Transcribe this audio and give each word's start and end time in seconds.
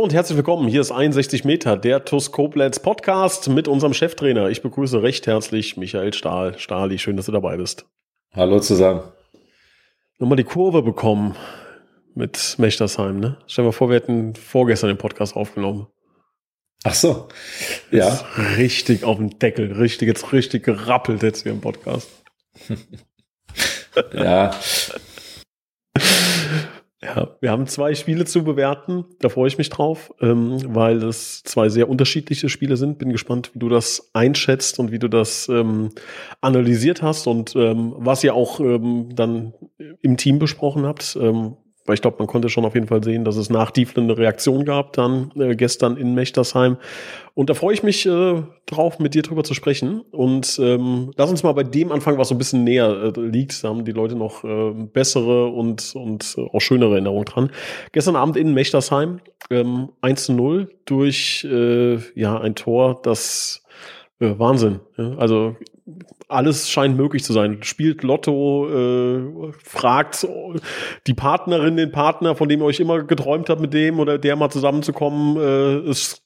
Hallo 0.00 0.06
und 0.06 0.14
herzlich 0.14 0.38
willkommen. 0.38 0.66
Hier 0.66 0.80
ist 0.80 0.92
61 0.92 1.44
Meter, 1.44 1.76
der 1.76 2.06
TUS 2.06 2.32
Koblenz 2.32 2.80
Podcast 2.80 3.50
mit 3.50 3.68
unserem 3.68 3.92
Cheftrainer. 3.92 4.48
Ich 4.48 4.62
begrüße 4.62 5.02
recht 5.02 5.26
herzlich 5.26 5.76
Michael 5.76 6.14
Stahl. 6.14 6.58
Stahli, 6.58 6.98
schön, 6.98 7.18
dass 7.18 7.26
du 7.26 7.32
dabei 7.32 7.58
bist. 7.58 7.84
Hallo 8.32 8.60
zusammen. 8.60 9.02
Nochmal 10.18 10.36
die 10.36 10.44
Kurve 10.44 10.80
bekommen 10.80 11.36
mit 12.14 12.54
Mechtersheim, 12.56 13.20
ne? 13.20 13.36
Stell 13.46 13.62
dir 13.62 13.66
mal 13.66 13.72
vor, 13.72 13.90
wir 13.90 13.96
hätten 13.96 14.34
vorgestern 14.36 14.88
den 14.88 14.96
Podcast 14.96 15.36
aufgenommen. 15.36 15.86
Ach 16.82 16.94
so. 16.94 17.28
Ja. 17.90 18.24
Richtig 18.56 19.04
auf 19.04 19.18
dem 19.18 19.38
Deckel, 19.38 19.70
richtig, 19.70 20.08
jetzt 20.08 20.32
richtig 20.32 20.64
gerappelt 20.64 21.22
jetzt 21.22 21.42
hier 21.42 21.52
im 21.52 21.60
Podcast. 21.60 22.08
ja. 24.14 24.54
Ja, 27.02 27.34
wir 27.40 27.50
haben 27.50 27.66
zwei 27.66 27.94
Spiele 27.94 28.26
zu 28.26 28.44
bewerten. 28.44 29.06
Da 29.20 29.30
freue 29.30 29.48
ich 29.48 29.56
mich 29.56 29.70
drauf, 29.70 30.12
ähm, 30.20 30.58
weil 30.74 31.02
es 31.02 31.42
zwei 31.44 31.70
sehr 31.70 31.88
unterschiedliche 31.88 32.50
Spiele 32.50 32.76
sind. 32.76 32.98
Bin 32.98 33.10
gespannt, 33.10 33.52
wie 33.54 33.58
du 33.58 33.70
das 33.70 34.10
einschätzt 34.12 34.78
und 34.78 34.92
wie 34.92 34.98
du 34.98 35.08
das 35.08 35.48
ähm, 35.48 35.92
analysiert 36.42 37.00
hast 37.00 37.26
und 37.26 37.56
ähm, 37.56 37.94
was 37.96 38.22
ihr 38.22 38.34
auch 38.34 38.60
ähm, 38.60 39.14
dann 39.14 39.54
im 40.02 40.18
Team 40.18 40.38
besprochen 40.38 40.84
habt. 40.84 41.16
Weil 41.86 41.94
ich 41.94 42.02
glaube, 42.02 42.16
man 42.18 42.26
konnte 42.26 42.48
schon 42.48 42.64
auf 42.64 42.74
jeden 42.74 42.86
Fall 42.86 43.02
sehen, 43.02 43.24
dass 43.24 43.36
es 43.36 43.48
nach 43.48 43.70
Dieflen 43.70 44.04
eine 44.04 44.18
Reaktion 44.18 44.64
gab, 44.64 44.92
dann 44.92 45.32
äh, 45.36 45.56
gestern 45.56 45.96
in 45.96 46.14
Mechtersheim. 46.14 46.76
Und 47.34 47.48
da 47.48 47.54
freue 47.54 47.72
ich 47.72 47.82
mich 47.82 48.04
äh, 48.06 48.42
drauf, 48.66 48.98
mit 48.98 49.14
dir 49.14 49.22
drüber 49.22 49.44
zu 49.44 49.54
sprechen. 49.54 50.02
Und 50.10 50.58
ähm, 50.62 51.12
lass 51.16 51.30
uns 51.30 51.42
mal 51.42 51.52
bei 51.52 51.62
dem 51.62 51.90
anfangen, 51.90 52.18
was 52.18 52.28
so 52.28 52.34
ein 52.34 52.38
bisschen 52.38 52.64
näher 52.64 53.12
äh, 53.16 53.20
liegt. 53.20 53.64
Da 53.64 53.68
haben 53.68 53.84
die 53.84 53.92
Leute 53.92 54.14
noch 54.14 54.44
äh, 54.44 54.72
bessere 54.72 55.46
und, 55.46 55.94
und 55.94 56.34
äh, 56.36 56.42
auch 56.52 56.60
schönere 56.60 56.92
Erinnerungen 56.92 57.24
dran. 57.24 57.50
Gestern 57.92 58.16
Abend 58.16 58.36
in 58.36 58.52
Mechtersheim 58.52 59.20
ähm, 59.50 59.88
1 60.02 60.26
zu 60.26 60.32
0 60.34 60.68
durch 60.84 61.44
äh, 61.50 61.96
ja, 62.14 62.38
ein 62.38 62.54
Tor, 62.54 63.00
das 63.02 63.64
äh, 64.20 64.38
Wahnsinn. 64.38 64.80
Also 65.16 65.56
alles 66.30 66.70
scheint 66.70 66.96
möglich 66.96 67.24
zu 67.24 67.32
sein. 67.32 67.62
Spielt 67.62 68.02
Lotto, 68.02 68.68
äh, 68.68 69.52
fragt 69.64 70.26
die 71.06 71.14
Partnerin, 71.14 71.76
den 71.76 71.92
Partner, 71.92 72.34
von 72.34 72.48
dem 72.48 72.60
ihr 72.60 72.66
euch 72.66 72.80
immer 72.80 73.02
geträumt 73.02 73.50
habt, 73.50 73.60
mit 73.60 73.74
dem 73.74 73.98
oder 73.98 74.18
der 74.18 74.36
mal 74.36 74.50
zusammenzukommen. 74.50 75.36
Äh, 75.36 75.90
es 75.90 76.22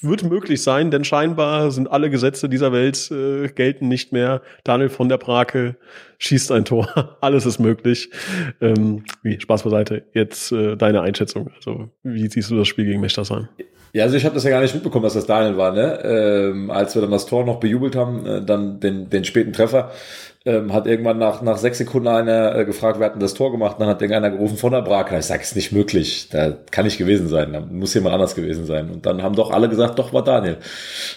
wird 0.00 0.22
möglich 0.22 0.62
sein, 0.62 0.90
denn 0.90 1.04
scheinbar 1.04 1.70
sind 1.70 1.90
alle 1.90 2.10
Gesetze 2.10 2.48
dieser 2.48 2.72
Welt 2.72 3.10
äh, 3.10 3.48
gelten 3.48 3.88
nicht 3.88 4.12
mehr. 4.12 4.42
Daniel 4.64 4.90
von 4.90 5.08
der 5.08 5.18
Brake 5.18 5.76
schießt 6.18 6.52
ein 6.52 6.64
Tor. 6.64 7.16
Alles 7.20 7.46
ist 7.46 7.58
möglich. 7.58 8.10
Ähm, 8.60 9.04
wie, 9.22 9.40
Spaß 9.40 9.64
beiseite. 9.64 10.04
Jetzt 10.14 10.52
äh, 10.52 10.76
deine 10.76 11.00
Einschätzung. 11.00 11.50
Also, 11.56 11.90
wie 12.02 12.28
siehst 12.28 12.50
du 12.50 12.56
das 12.56 12.68
Spiel 12.68 12.84
gegen 12.84 13.00
Mechtersheim? 13.00 13.48
Ja, 13.92 14.04
also 14.04 14.16
ich 14.16 14.24
habe 14.24 14.34
das 14.34 14.44
ja 14.44 14.50
gar 14.50 14.60
nicht 14.60 14.74
mitbekommen, 14.74 15.04
dass 15.04 15.14
das 15.14 15.26
Daniel 15.26 15.56
war, 15.56 15.72
ne? 15.72 16.00
Ähm, 16.04 16.70
als 16.70 16.94
wir 16.94 17.02
dann 17.02 17.10
das 17.10 17.26
Tor 17.26 17.44
noch 17.44 17.60
bejubelt 17.60 17.96
haben, 17.96 18.26
äh, 18.26 18.42
dann 18.42 18.80
den, 18.80 19.08
den 19.10 19.24
späten 19.24 19.52
Treffer, 19.52 19.90
ähm, 20.48 20.72
hat 20.72 20.86
irgendwann 20.86 21.18
nach, 21.18 21.42
nach 21.42 21.58
sechs 21.58 21.78
Sekunden 21.78 22.08
einer 22.08 22.54
äh, 22.54 22.64
gefragt, 22.64 22.98
wer 22.98 23.06
hat 23.06 23.14
denn 23.14 23.20
das 23.20 23.34
Tor 23.34 23.50
gemacht? 23.50 23.76
dann 23.78 23.88
hat 23.88 24.00
irgendeiner 24.00 24.30
gerufen 24.30 24.56
von 24.56 24.72
der 24.72 24.82
Brake. 24.82 25.18
Ich 25.18 25.26
sage, 25.26 25.42
ist 25.42 25.56
nicht 25.56 25.72
möglich. 25.72 26.28
Da 26.30 26.52
kann 26.70 26.84
nicht 26.84 26.96
gewesen 26.96 27.28
sein. 27.28 27.52
Da 27.52 27.60
muss 27.60 27.92
jemand 27.94 28.14
anders 28.14 28.34
gewesen 28.34 28.64
sein. 28.64 28.90
Und 28.90 29.04
dann 29.04 29.22
haben 29.22 29.36
doch 29.36 29.50
alle 29.50 29.68
gesagt, 29.68 29.98
doch 29.98 30.12
war 30.12 30.24
Daniel. 30.24 30.56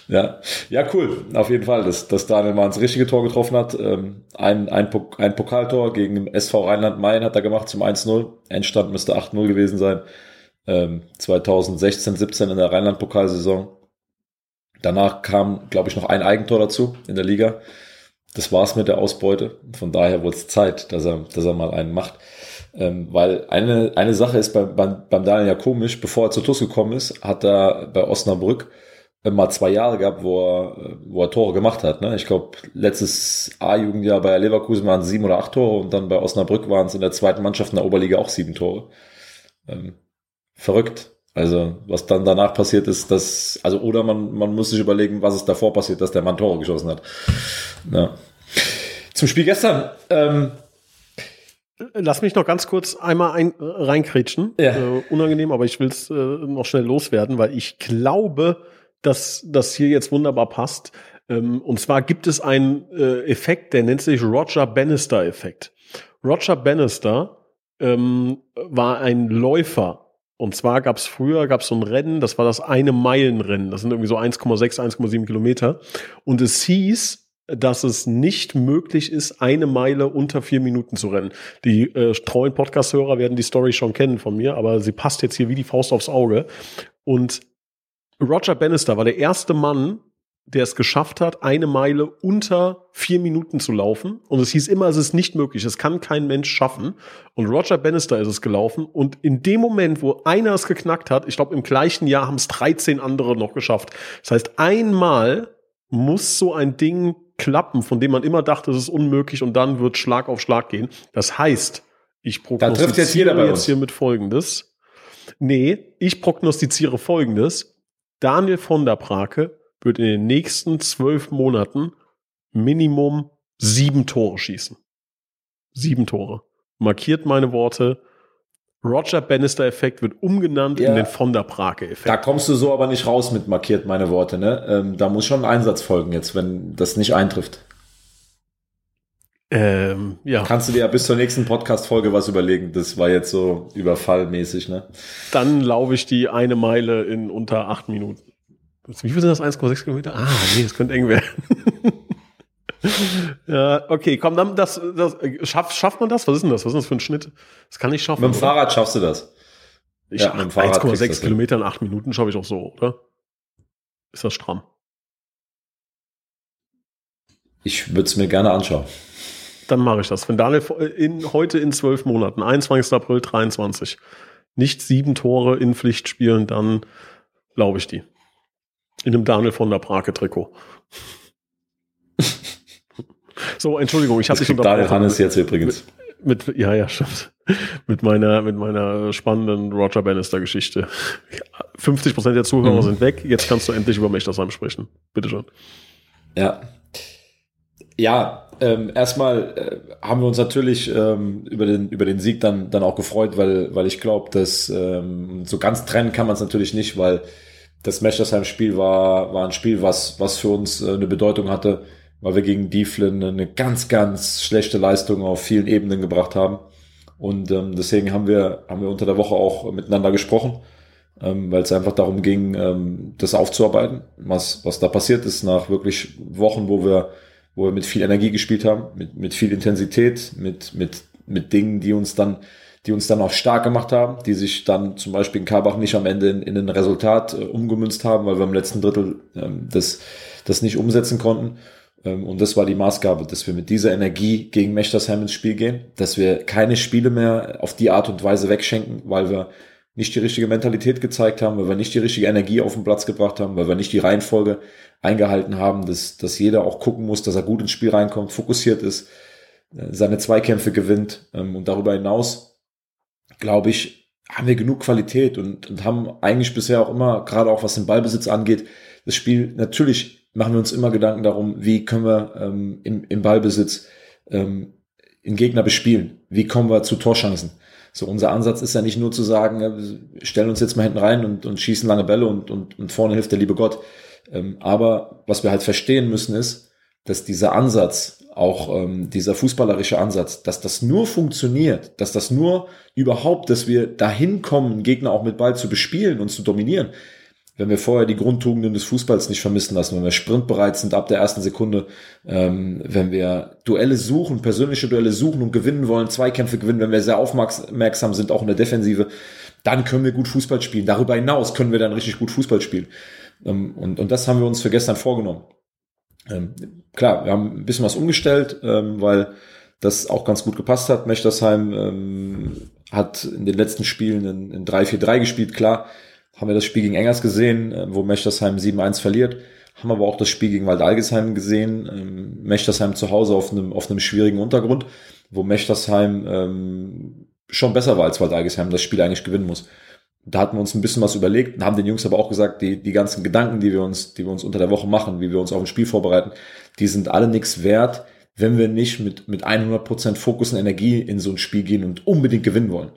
Ja, 0.08 0.40
ja 0.70 0.86
cool. 0.94 1.24
Auf 1.34 1.50
jeden 1.50 1.64
Fall, 1.64 1.84
dass, 1.84 2.08
dass 2.08 2.28
Daniel 2.28 2.54
mal 2.54 2.66
ins 2.66 2.82
richtige 2.82 3.08
Tor 3.08 3.24
getroffen 3.24 3.56
hat. 3.56 3.78
Ähm, 3.80 4.24
ein, 4.36 4.70
ein, 4.70 4.90
ein 5.18 5.36
Pokaltor 5.36 5.94
gegen 5.94 6.28
SV 6.28 6.68
Rheinland-Main 6.68 7.24
hat 7.24 7.36
er 7.36 7.42
gemacht 7.42 7.70
zum 7.70 7.84
1-0. 7.84 8.26
Endstand 8.50 8.92
müsste 8.92 9.16
8-0 9.16 9.48
gewesen 9.48 9.78
sein 9.78 10.02
ähm, 10.68 11.04
2016, 11.18 12.16
17 12.16 12.50
in 12.50 12.58
der 12.58 12.72
Rheinland-Pokalsaison. 12.72 13.70
Danach 14.82 15.22
kam, 15.22 15.70
glaube 15.70 15.90
ich, 15.90 15.96
noch 15.96 16.06
ein 16.06 16.24
Eigentor 16.24 16.60
dazu 16.60 16.96
in 17.08 17.16
der 17.16 17.24
Liga. 17.26 17.62
Das 18.34 18.52
war's 18.52 18.76
mit 18.76 18.88
der 18.88 18.98
Ausbeute. 18.98 19.60
Von 19.78 19.92
daher 19.92 20.24
wurde 20.24 20.38
es 20.38 20.48
Zeit, 20.48 20.92
dass 20.92 21.06
er, 21.06 21.26
dass 21.34 21.46
er 21.46 21.54
mal 21.54 21.72
einen 21.72 21.94
macht. 21.94 22.16
Ähm, 22.74 23.10
weil 23.12 23.48
eine, 23.50 23.92
eine 23.96 24.14
Sache 24.14 24.38
ist 24.38 24.54
beim, 24.54 24.76
beim, 24.76 25.04
beim 25.10 25.26
Daniel 25.26 25.48
ja 25.48 25.56
komisch, 25.56 26.00
bevor 26.00 26.28
er 26.28 26.32
zu 26.32 26.42
TUS 26.42 26.60
gekommen 26.60 26.94
ist, 26.94 27.22
hat 27.22 27.44
er 27.44 27.88
bei 27.88 28.08
Osnabrück 28.08 28.72
mal 29.30 29.50
zwei 29.50 29.70
Jahre 29.70 30.00
gehabt, 30.00 30.24
wo 30.24 30.40
er, 30.40 30.98
wo 31.06 31.22
er 31.22 31.30
Tore 31.30 31.54
gemacht 31.54 31.84
hat. 31.84 32.02
Ne? 32.02 32.16
Ich 32.16 32.26
glaube, 32.26 32.58
letztes 32.74 33.52
A-Jugendjahr 33.60 34.20
bei 34.22 34.36
Leverkusen 34.38 34.88
waren 34.88 35.02
es 35.02 35.10
sieben 35.10 35.26
oder 35.26 35.38
acht 35.38 35.52
Tore 35.52 35.82
und 35.82 35.94
dann 35.94 36.08
bei 36.08 36.20
Osnabrück 36.20 36.68
waren 36.70 36.88
es 36.88 36.96
in 36.96 37.02
der 37.02 37.12
zweiten 37.12 37.44
Mannschaft 37.44 37.72
in 37.72 37.76
der 37.76 37.86
Oberliga 37.86 38.18
auch 38.18 38.30
sieben 38.30 38.56
Tore. 38.56 38.90
Ähm, 39.68 39.94
verrückt. 40.62 41.12
Also, 41.34 41.78
was 41.88 42.06
dann 42.06 42.26
danach 42.26 42.54
passiert 42.54 42.88
ist, 42.88 43.10
dass, 43.10 43.60
also, 43.64 43.80
oder 43.80 44.04
man, 44.04 44.34
man 44.34 44.54
muss 44.54 44.70
sich 44.70 44.80
überlegen, 44.80 45.22
was 45.22 45.36
ist 45.36 45.46
davor 45.46 45.72
passiert, 45.74 46.02
dass 46.02 46.12
der 46.12 46.22
Mann 46.22 46.38
Tore 46.38 46.60
geschossen 46.60 46.90
hat. 46.90 47.02
Ja. 47.90 48.16
Zum 49.14 49.28
Spiel 49.28 49.46
gestern, 49.46 49.92
ähm, 50.10 50.52
Lass 51.96 52.22
mich 52.22 52.36
noch 52.36 52.46
ganz 52.46 52.68
kurz 52.68 52.96
einmal 52.96 53.32
ein, 53.32 53.54
reinkrätschen. 53.60 54.54
Ja. 54.60 54.76
Äh, 54.76 55.04
unangenehm, 55.10 55.52
aber 55.52 55.66
ich 55.66 55.80
will 55.80 55.88
es 55.88 56.12
äh, 56.12 56.14
noch 56.14 56.66
schnell 56.66 56.84
loswerden, 56.84 57.40
weil 57.40 57.58
ich 57.58 57.80
glaube, 57.80 58.58
dass 59.02 59.44
das 59.48 59.74
hier 59.74 59.88
jetzt 59.88 60.12
wunderbar 60.12 60.48
passt. 60.50 60.92
Ähm, 61.28 61.60
und 61.62 61.80
zwar 61.80 62.04
gibt 62.04 62.28
es 62.28 62.40
einen 62.40 62.86
äh, 62.92 63.22
Effekt, 63.24 63.74
der 63.74 63.82
nennt 63.82 64.02
sich 64.02 64.22
Roger 64.22 64.68
Bannister-Effekt. 64.68 65.74
Roger 66.24 66.56
Bannister 66.56 67.38
ähm, 67.80 68.38
war 68.56 69.00
ein 69.00 69.30
Läufer 69.30 70.01
und 70.42 70.56
zwar 70.56 70.82
gab 70.82 70.98
es 70.98 71.06
früher 71.06 71.46
gab 71.46 71.62
es 71.62 71.68
so 71.68 71.76
ein 71.76 71.84
Rennen, 71.84 72.20
das 72.20 72.40
war 72.40 72.46
das 72.46 72.60
eine 72.62 72.92
Meilenrennen. 72.92 73.70
Das 73.70 73.82
sind 73.82 73.92
irgendwie 73.92 74.08
so 74.08 74.18
1,6, 74.18 74.80
1,7 74.80 75.28
Kilometer. 75.28 75.82
Und 76.24 76.42
es 76.42 76.64
hieß, 76.64 77.30
dass 77.46 77.84
es 77.84 78.08
nicht 78.08 78.56
möglich 78.56 79.12
ist, 79.12 79.40
eine 79.40 79.68
Meile 79.68 80.08
unter 80.08 80.42
vier 80.42 80.60
Minuten 80.60 80.96
zu 80.96 81.10
rennen. 81.10 81.32
Die 81.64 81.84
äh, 81.84 82.14
treuen 82.14 82.56
Podcast-Hörer 82.56 83.20
werden 83.20 83.36
die 83.36 83.44
Story 83.44 83.72
schon 83.72 83.94
kennen 83.94 84.18
von 84.18 84.36
mir, 84.36 84.56
aber 84.56 84.80
sie 84.80 84.94
passt 84.94 85.22
jetzt 85.22 85.36
hier 85.36 85.48
wie 85.48 85.54
die 85.54 85.64
Faust 85.64 85.94
aufs 85.94 86.10
Auge. 86.10 86.48
Und 87.04 87.42
Roger 88.20 88.56
Bannister 88.56 88.98
war 88.98 89.06
der 89.06 89.20
erste 89.20 89.54
Mann, 89.54 90.00
der 90.54 90.64
es 90.64 90.76
geschafft 90.76 91.22
hat, 91.22 91.44
eine 91.44 91.66
Meile 91.66 92.06
unter 92.06 92.88
vier 92.92 93.20
Minuten 93.20 93.60
zu 93.60 93.72
laufen. 93.72 94.20
Und 94.28 94.40
es 94.42 94.50
hieß 94.52 94.68
immer, 94.68 94.88
es 94.88 94.98
ist 94.98 95.14
nicht 95.14 95.34
möglich, 95.34 95.64
es 95.64 95.78
kann 95.78 96.02
kein 96.02 96.28
Mensch 96.28 96.50
schaffen. 96.50 96.96
Und 97.36 97.46
Roger 97.46 97.78
Bannister 97.78 98.20
ist 98.20 98.28
es 98.28 98.42
gelaufen. 98.42 98.86
Und 98.86 99.18
in 99.22 99.42
dem 99.44 99.62
Moment, 99.62 100.02
wo 100.02 100.22
einer 100.26 100.54
es 100.54 100.68
geknackt 100.68 101.10
hat, 101.10 101.28
ich 101.28 101.38
glaube, 101.38 101.56
im 101.56 101.64
gleichen 101.64 102.06
Jahr 102.06 102.28
haben 102.28 102.36
es 102.36 102.50
13 102.50 103.00
andere 103.00 103.38
noch 103.38 103.54
geschafft. 103.54 103.92
Das 104.22 104.32
heißt, 104.32 104.60
einmal 104.60 105.56
muss 105.90 106.38
so 106.38 106.54
ein 106.54 106.76
Ding 106.76 107.16
klappen, 107.38 107.82
von 107.82 108.00
dem 108.00 108.12
man 108.12 108.24
immer 108.24 108.44
dachte, 108.44 108.72
es 108.72 108.78
ist 108.78 108.90
unmöglich 108.90 109.44
und 109.44 109.54
dann 109.54 109.80
wird 109.80 109.98
Schlag 109.98 110.28
auf 110.28 110.42
Schlag 110.42 110.70
gehen. 110.70 110.90
Das 111.14 111.38
heißt, 111.38 111.84
ich 112.22 112.44
prognostiziere 112.44 112.98
jetzt, 112.98 113.16
jeder 113.16 113.36
bei 113.36 113.46
jetzt 113.48 113.66
hier 113.66 113.78
mit 113.78 113.92
Folgendes. 113.92 114.78
Nee, 115.40 115.96
ich 116.00 116.22
prognostiziere 116.22 116.98
Folgendes. 116.98 117.82
Daniel 118.20 118.58
von 118.58 118.86
der 118.86 118.98
Brake 118.98 119.61
wird 119.82 120.00
in 120.00 120.06
den 120.06 120.28
nächsten 120.28 120.80
zwölf 120.80 121.32
Monaten 121.32 121.94
Minimum 122.54 123.30
sieben 123.58 124.06
Tore 124.06 124.38
schießen. 124.38 124.78
Sieben 125.74 126.06
Tore. 126.06 126.42
Markiert 126.78 127.26
meine 127.26 127.52
Worte. 127.52 128.02
Roger 128.84 129.22
Bannister-Effekt 129.22 130.02
wird 130.02 130.22
umgenannt 130.22 130.80
ja. 130.80 130.90
in 130.90 130.96
den 130.96 131.06
Von 131.06 131.34
der 131.34 131.44
Brake-Effekt. 131.44 132.08
Da 132.08 132.18
kommst 132.18 132.50
du 132.50 132.56
so 132.56 132.74
aber 132.74 132.88
nicht 132.88 133.06
raus 133.06 133.32
mit 133.32 133.48
markiert 133.48 133.86
meine 133.86 134.10
Worte. 134.10 134.40
Ne? 134.40 134.66
Ähm, 134.68 134.98
da 134.98 135.08
muss 135.08 135.26
schon 135.26 135.46
ein 135.46 135.52
Einsatz 135.58 135.82
folgen 135.82 136.12
jetzt, 136.14 136.34
wenn 136.34 136.76
das 136.76 136.98
nicht 136.98 137.14
eintrifft. 137.14 137.64
Ähm, 139.52 140.18
ja. 140.24 140.44
Kannst 140.44 140.70
du 140.70 140.74
dir 140.74 140.80
ja 140.80 140.88
bis 140.88 141.06
zur 141.06 141.18
nächsten 141.18 141.46
Podcast-Folge 141.46 142.14
was 142.14 142.28
überlegen. 142.28 142.72
Das 142.72 142.98
war 142.98 143.10
jetzt 143.10 143.30
so 143.30 143.68
überfallmäßig, 143.76 144.70
ne? 144.70 144.88
Dann 145.32 145.62
laufe 145.62 145.94
ich 145.94 146.06
die 146.06 146.30
eine 146.30 146.56
Meile 146.56 147.04
in 147.04 147.30
unter 147.30 147.68
acht 147.68 147.90
Minuten. 147.90 148.31
Wie 149.02 149.10
viel 149.10 149.22
sind 149.22 149.30
das? 149.30 149.42
1,6 149.42 149.84
Kilometer? 149.84 150.16
Ah, 150.16 150.28
nee, 150.56 150.64
das 150.64 150.74
könnte 150.74 150.94
eng 150.94 151.08
werden. 151.08 151.28
ja, 153.48 153.90
okay, 153.90 154.18
komm, 154.18 154.36
dann 154.36 154.56
das, 154.56 154.82
das 154.96 155.18
schafft, 155.44 155.74
schafft 155.74 156.00
man 156.00 156.10
das? 156.10 156.28
Was 156.28 156.38
ist 156.38 156.42
denn 156.42 156.50
das? 156.50 156.66
Was 156.66 156.74
ist 156.74 156.78
das 156.78 156.86
für 156.88 156.96
ein 156.96 157.00
Schnitt? 157.00 157.32
Das 157.70 157.80
kann 157.80 157.94
ich 157.94 158.04
schaffen. 158.04 158.22
Mit 158.22 158.32
dem 158.34 158.38
oder? 158.38 158.40
Fahrrad 158.40 158.74
schaffst 158.74 158.96
du 158.96 159.00
das. 159.00 159.34
Ich, 160.10 160.22
ja, 160.22 160.34
1,6 160.34 161.22
Kilometer 161.22 161.56
in 161.56 161.64
8 161.64 161.82
Minuten 161.82 162.12
schaffe 162.12 162.30
ich 162.30 162.36
auch 162.36 162.44
so, 162.44 162.74
oder? 162.74 162.96
Ist 164.12 164.24
das 164.24 164.34
stramm? 164.34 164.64
Ich 167.64 167.90
würde 167.90 168.04
es 168.04 168.18
mir 168.18 168.28
gerne 168.28 168.52
anschauen. 168.52 168.86
dann 169.68 169.80
mache 169.80 170.02
ich 170.02 170.08
das. 170.08 170.28
Wenn 170.28 170.38
Daniel 170.38 170.62
in, 170.98 171.32
heute 171.32 171.60
in 171.60 171.72
zwölf 171.72 172.06
Monaten, 172.06 172.44
21. 172.44 172.92
April 172.94 173.22
23, 173.22 173.98
nicht 174.56 174.82
sieben 174.82 175.16
Tore 175.16 175.58
in 175.58 175.76
Pflicht 175.76 176.10
spielen, 176.10 176.48
dann 176.48 176.82
glaube 177.56 177.78
ich 177.78 177.88
die. 177.88 178.04
In 179.04 179.14
einem 179.14 179.26
Daniel 179.26 179.52
von 179.52 179.70
der 179.70 179.80
Brake 179.80 180.14
Trikot. 180.14 180.52
so, 183.58 183.80
Entschuldigung, 183.80 184.20
ich 184.20 184.30
habe 184.30 184.40
dich 184.40 184.50
unterbrochen. 184.50 184.78
Daniel 184.78 184.90
Hannes 184.90 185.18
jetzt 185.18 185.36
übrigens. 185.38 185.84
Mit, 186.24 186.48
mit, 186.48 186.58
ja, 186.58 186.74
ja, 186.74 186.88
stimmt. 186.88 187.32
Mit 187.88 188.04
meiner, 188.04 188.42
mit 188.44 188.56
meiner 188.56 189.12
spannenden 189.12 189.74
Roger 189.74 190.04
Bannister-Geschichte. 190.04 190.88
50 191.78 192.14
Prozent 192.14 192.36
der 192.36 192.44
Zuhörer 192.44 192.76
mhm. 192.76 192.82
sind 192.84 193.02
weg. 193.02 193.24
Jetzt 193.26 193.50
kannst 193.50 193.68
du 193.68 193.74
endlich 193.74 193.98
über 193.98 194.10
Mechtersheim 194.10 194.52
sprechen. 194.52 194.88
Bitte 195.14 195.30
schön. 195.30 195.46
Ja. 196.38 196.62
Ja, 197.98 198.50
ähm, 198.62 198.92
erstmal 198.94 199.58
äh, 199.58 200.08
haben 200.08 200.22
wir 200.22 200.28
uns 200.28 200.38
natürlich 200.38 200.94
ähm, 200.96 201.46
über, 201.50 201.66
den, 201.66 201.90
über 201.90 202.06
den 202.06 202.20
Sieg 202.20 202.40
dann, 202.42 202.70
dann 202.70 202.84
auch 202.84 202.96
gefreut, 202.96 203.36
weil, 203.36 203.74
weil 203.74 203.88
ich 203.88 204.00
glaube, 204.00 204.30
dass 204.30 204.70
ähm, 204.70 205.46
so 205.46 205.58
ganz 205.58 205.86
trennen 205.86 206.12
kann 206.12 206.28
man 206.28 206.36
es 206.36 206.42
natürlich 206.42 206.76
nicht, 206.76 206.98
weil 206.98 207.22
das 207.84 208.02
Mechtersheim-Spiel 208.02 208.78
war, 208.78 209.34
war 209.34 209.46
ein 209.46 209.52
Spiel, 209.52 209.82
was, 209.82 210.20
was 210.20 210.38
für 210.38 210.50
uns 210.50 210.82
äh, 210.82 210.94
eine 210.94 211.08
Bedeutung 211.08 211.50
hatte, 211.50 211.86
weil 212.22 212.36
wir 212.36 212.42
gegen 212.44 212.70
Dieflin 212.70 213.24
eine 213.24 213.48
ganz, 213.48 213.88
ganz 213.88 214.44
schlechte 214.44 214.78
Leistung 214.78 215.24
auf 215.24 215.42
vielen 215.42 215.68
Ebenen 215.68 216.02
gebracht 216.02 216.36
haben. 216.36 216.60
Und 217.18 217.52
ähm, 217.52 217.76
deswegen 217.76 218.14
haben 218.14 218.28
wir, 218.28 218.64
haben 218.68 218.82
wir 218.82 218.90
unter 218.90 219.06
der 219.06 219.18
Woche 219.18 219.36
auch 219.36 219.72
miteinander 219.72 220.12
gesprochen, 220.12 220.60
ähm, 221.22 221.52
weil 221.52 221.64
es 221.64 221.72
einfach 221.72 221.94
darum 221.94 222.22
ging, 222.22 222.56
ähm, 222.56 223.14
das 223.18 223.34
aufzuarbeiten, 223.34 224.02
was, 224.18 224.66
was 224.66 224.80
da 224.80 224.88
passiert 224.88 225.26
ist 225.26 225.44
nach 225.44 225.70
wirklich 225.70 226.16
Wochen, 226.20 226.68
wo 226.68 226.84
wir, 226.84 227.10
wo 227.56 227.66
wir 227.66 227.72
mit 227.72 227.86
viel 227.86 228.02
Energie 228.02 228.32
gespielt 228.32 228.66
haben, 228.66 228.86
mit, 228.96 229.16
mit 229.16 229.34
viel 229.34 229.52
Intensität, 229.52 230.34
mit, 230.36 230.74
mit, 230.74 231.04
mit 231.26 231.54
Dingen, 231.54 231.80
die 231.80 231.94
uns 231.94 232.16
dann 232.16 232.38
die 232.86 232.92
uns 232.92 233.08
dann 233.08 233.22
auch 233.22 233.32
stark 233.32 233.64
gemacht 233.64 233.92
haben, 233.92 234.24
die 234.24 234.34
sich 234.34 234.64
dann 234.64 234.98
zum 234.98 235.12
Beispiel 235.12 235.42
in 235.42 235.46
Karbach 235.46 235.78
nicht 235.78 235.94
am 235.96 236.06
Ende 236.06 236.30
in, 236.30 236.42
in 236.42 236.58
ein 236.58 236.70
Resultat 236.70 237.34
äh, 237.34 237.46
umgemünzt 237.46 238.04
haben, 238.04 238.26
weil 238.26 238.38
wir 238.38 238.46
im 238.46 238.54
letzten 238.54 238.82
Drittel 238.82 239.20
ähm, 239.36 239.68
das, 239.72 240.00
das 240.46 240.62
nicht 240.62 240.78
umsetzen 240.78 241.20
konnten. 241.20 241.58
Ähm, 242.04 242.26
und 242.26 242.42
das 242.42 242.58
war 242.58 242.66
die 242.66 242.76
Maßgabe, 242.76 243.26
dass 243.28 243.46
wir 243.46 243.54
mit 243.54 243.70
dieser 243.70 243.94
Energie 243.94 244.50
gegen 244.50 244.74
Mechtersheim 244.74 245.22
ins 245.22 245.34
Spiel 245.34 245.54
gehen, 245.56 245.86
dass 245.96 246.18
wir 246.18 246.44
keine 246.44 246.76
Spiele 246.76 247.12
mehr 247.12 247.60
auf 247.62 247.76
die 247.76 247.92
Art 247.92 248.10
und 248.10 248.24
Weise 248.24 248.50
wegschenken, 248.50 249.04
weil 249.06 249.30
wir 249.30 249.50
nicht 249.94 250.16
die 250.16 250.20
richtige 250.20 250.48
Mentalität 250.48 251.02
gezeigt 251.02 251.42
haben, 251.42 251.58
weil 251.58 251.68
wir 251.68 251.76
nicht 251.76 251.94
die 251.94 252.00
richtige 252.00 252.28
Energie 252.28 252.62
auf 252.62 252.74
den 252.74 252.84
Platz 252.84 253.06
gebracht 253.06 253.40
haben, 253.40 253.56
weil 253.58 253.68
wir 253.68 253.76
nicht 253.76 253.92
die 253.94 254.00
Reihenfolge 254.00 254.60
eingehalten 255.02 255.58
haben, 255.58 255.86
dass, 255.86 256.18
dass 256.18 256.40
jeder 256.40 256.64
auch 256.64 256.80
gucken 256.80 257.06
muss, 257.06 257.22
dass 257.24 257.36
er 257.36 257.44
gut 257.44 257.62
ins 257.62 257.72
Spiel 257.72 257.90
reinkommt, 257.90 258.32
fokussiert 258.32 258.82
ist, 258.82 259.10
äh, 259.76 259.88
seine 259.92 260.18
Zweikämpfe 260.18 260.72
gewinnt 260.72 261.28
ähm, 261.34 261.56
und 261.56 261.68
darüber 261.68 261.94
hinaus 261.94 262.51
glaube 263.42 263.70
ich, 263.70 264.10
haben 264.30 264.48
wir 264.48 264.56
genug 264.56 264.80
Qualität 264.80 265.38
und, 265.38 265.70
und 265.70 265.84
haben 265.84 266.10
eigentlich 266.22 266.54
bisher 266.54 266.82
auch 266.82 266.90
immer, 266.90 267.26
gerade 267.26 267.52
auch 267.52 267.64
was 267.64 267.76
den 267.76 267.86
Ballbesitz 267.86 268.30
angeht, 268.30 268.66
das 269.06 269.16
Spiel, 269.16 269.54
natürlich 269.58 270.30
machen 270.34 270.54
wir 270.54 270.60
uns 270.60 270.72
immer 270.72 270.92
Gedanken 270.92 271.24
darum, 271.24 271.56
wie 271.58 271.84
können 271.84 272.06
wir 272.06 272.34
ähm, 272.40 272.80
im, 272.84 273.04
im 273.04 273.22
Ballbesitz 273.22 273.88
ähm, 274.30 274.74
den 275.26 275.36
Gegner 275.36 275.64
bespielen, 275.64 276.22
wie 276.30 276.48
kommen 276.48 276.70
wir 276.70 276.84
zu 276.84 276.96
Torchancen. 276.96 277.52
So, 277.94 278.06
unser 278.06 278.32
Ansatz 278.32 278.62
ist 278.62 278.74
ja 278.74 278.82
nicht 278.82 278.98
nur 278.98 279.12
zu 279.12 279.22
sagen, 279.22 280.10
stellen 280.22 280.50
uns 280.50 280.62
jetzt 280.62 280.78
mal 280.78 280.84
hinten 280.84 281.00
rein 281.00 281.26
und, 281.26 281.46
und 281.46 281.60
schießen 281.60 281.90
lange 281.90 282.06
Bälle 282.06 282.26
und, 282.26 282.50
und, 282.50 282.80
und 282.80 282.92
vorne 282.92 283.16
hilft 283.16 283.34
der 283.34 283.40
liebe 283.40 283.56
Gott. 283.56 283.80
Ähm, 284.32 284.56
aber 284.62 285.24
was 285.28 285.44
wir 285.44 285.52
halt 285.52 285.64
verstehen 285.64 286.10
müssen 286.10 286.36
ist, 286.36 286.71
dass 287.06 287.26
dieser 287.26 287.54
Ansatz 287.54 288.24
auch 288.34 288.74
ähm, 288.76 289.10
dieser 289.10 289.36
fußballerische 289.36 290.00
Ansatz, 290.00 290.44
dass 290.44 290.62
das 290.62 290.82
nur 290.82 291.06
funktioniert, 291.06 292.00
dass 292.00 292.12
das 292.12 292.32
nur 292.32 292.68
überhaupt, 292.96 293.50
dass 293.50 293.68
wir 293.68 293.88
dahin 293.88 294.42
kommen, 294.42 294.84
Gegner 294.84 295.12
auch 295.12 295.24
mit 295.24 295.38
Ball 295.38 295.56
zu 295.56 295.68
bespielen 295.68 296.20
und 296.20 296.30
zu 296.30 296.42
dominieren, 296.42 296.90
wenn 297.58 297.70
wir 297.70 297.78
vorher 297.78 298.08
die 298.08 298.16
Grundtugenden 298.16 298.74
des 298.74 298.86
Fußballs 298.86 299.30
nicht 299.30 299.42
vermissen 299.42 299.76
lassen, 299.76 299.98
wenn 299.98 300.04
wir 300.04 300.12
sprintbereit 300.12 300.78
sind 300.78 300.94
ab 300.94 301.08
der 301.08 301.20
ersten 301.20 301.42
Sekunde, 301.42 301.88
ähm, 302.26 302.82
wenn 302.86 303.12
wir 303.12 303.58
Duelle 303.66 303.98
suchen, 303.98 304.42
persönliche 304.42 304.88
Duelle 304.88 305.12
suchen 305.12 305.42
und 305.42 305.52
gewinnen 305.52 305.88
wollen, 305.88 306.10
Zweikämpfe 306.10 306.58
gewinnen, 306.58 306.80
wenn 306.80 306.92
wir 306.92 307.04
sehr 307.04 307.18
aufmerksam 307.18 308.14
sind, 308.14 308.32
auch 308.32 308.42
in 308.42 308.48
der 308.48 308.56
Defensive, 308.56 309.10
dann 309.64 309.84
können 309.84 310.06
wir 310.06 310.14
gut 310.14 310.30
Fußball 310.30 310.62
spielen. 310.62 310.86
Darüber 310.86 311.16
hinaus 311.16 311.54
können 311.54 311.72
wir 311.72 311.80
dann 311.80 311.94
richtig 311.94 312.18
gut 312.18 312.32
Fußball 312.32 312.62
spielen. 312.62 312.88
Ähm, 313.46 313.76
und, 313.76 314.00
und 314.00 314.10
das 314.10 314.28
haben 314.28 314.40
wir 314.40 314.48
uns 314.48 314.62
für 314.62 314.70
gestern 314.70 314.96
vorgenommen. 314.96 315.44
Ähm, 316.30 316.54
klar, 316.94 317.26
wir 317.26 317.32
haben 317.32 317.58
ein 317.58 317.66
bisschen 317.66 317.86
was 317.86 317.96
umgestellt, 317.96 318.58
ähm, 318.64 319.02
weil 319.02 319.34
das 319.80 320.10
auch 320.10 320.26
ganz 320.26 320.44
gut 320.44 320.56
gepasst 320.56 320.90
hat. 320.90 321.08
Mechtersheim 321.08 321.74
ähm, 321.74 322.52
hat 322.92 323.24
in 323.24 323.46
den 323.46 323.58
letzten 323.58 323.84
Spielen 323.84 324.26
in, 324.26 324.52
in 324.52 324.66
3-4-3 324.66 325.20
gespielt. 325.20 325.54
Klar, 325.54 325.88
haben 326.36 326.48
wir 326.48 326.56
das 326.56 326.66
Spiel 326.66 326.84
gegen 326.84 326.96
Engers 326.96 327.22
gesehen, 327.22 327.72
äh, 327.72 327.86
wo 327.90 328.04
Mechtersheim 328.04 328.58
7-1 328.58 329.02
verliert. 329.02 329.38
Haben 329.76 329.92
aber 329.92 330.06
auch 330.06 330.18
das 330.18 330.30
Spiel 330.30 330.52
gegen 330.52 330.68
Waldalgesheim 330.68 331.34
gesehen. 331.34 331.90
Ähm, 331.92 332.44
Mechtersheim 332.44 332.96
zu 332.96 333.10
Hause 333.10 333.34
auf 333.34 333.52
einem, 333.52 333.74
auf 333.74 333.90
einem 333.90 334.00
schwierigen 334.00 334.40
Untergrund, 334.40 334.86
wo 335.32 335.44
Mechtersheim 335.44 336.28
ähm, 336.28 337.28
schon 337.50 337.74
besser 337.74 337.98
war 337.98 338.06
als 338.06 338.22
Waldalgesheim, 338.22 338.70
das 338.70 338.82
Spiel 338.82 339.02
eigentlich 339.02 339.24
gewinnen 339.24 339.48
muss. 339.48 339.68
Da 340.24 340.40
hatten 340.40 340.56
wir 340.56 340.62
uns 340.62 340.76
ein 340.76 340.82
bisschen 340.82 341.02
was 341.02 341.16
überlegt 341.16 341.56
und 341.56 341.66
haben 341.66 341.76
den 341.76 341.86
Jungs 341.86 342.06
aber 342.06 342.20
auch 342.20 342.30
gesagt, 342.30 342.62
die, 342.62 342.82
die 342.82 342.92
ganzen 342.92 343.24
Gedanken, 343.24 343.60
die 343.60 343.72
wir 343.72 343.82
uns, 343.82 344.14
die 344.14 344.24
wir 344.24 344.32
uns 344.32 344.44
unter 344.44 344.60
der 344.60 344.70
Woche 344.70 344.88
machen, 344.88 345.20
wie 345.20 345.32
wir 345.32 345.40
uns 345.40 345.52
auf 345.52 345.62
ein 345.62 345.68
Spiel 345.68 345.86
vorbereiten, 345.86 346.32
die 346.80 346.88
sind 346.88 347.10
alle 347.10 347.28
nichts 347.28 347.64
wert, 347.64 348.06
wenn 348.36 348.58
wir 348.58 348.68
nicht 348.68 349.00
mit, 349.00 349.28
mit 349.28 349.46
100% 349.46 350.16
Fokus 350.16 350.54
und 350.54 350.60
Energie 350.60 351.02
in 351.02 351.20
so 351.20 351.32
ein 351.32 351.38
Spiel 351.38 351.64
gehen 351.64 351.84
und 351.84 352.06
unbedingt 352.06 352.44
gewinnen 352.44 352.72
wollen. 352.72 352.92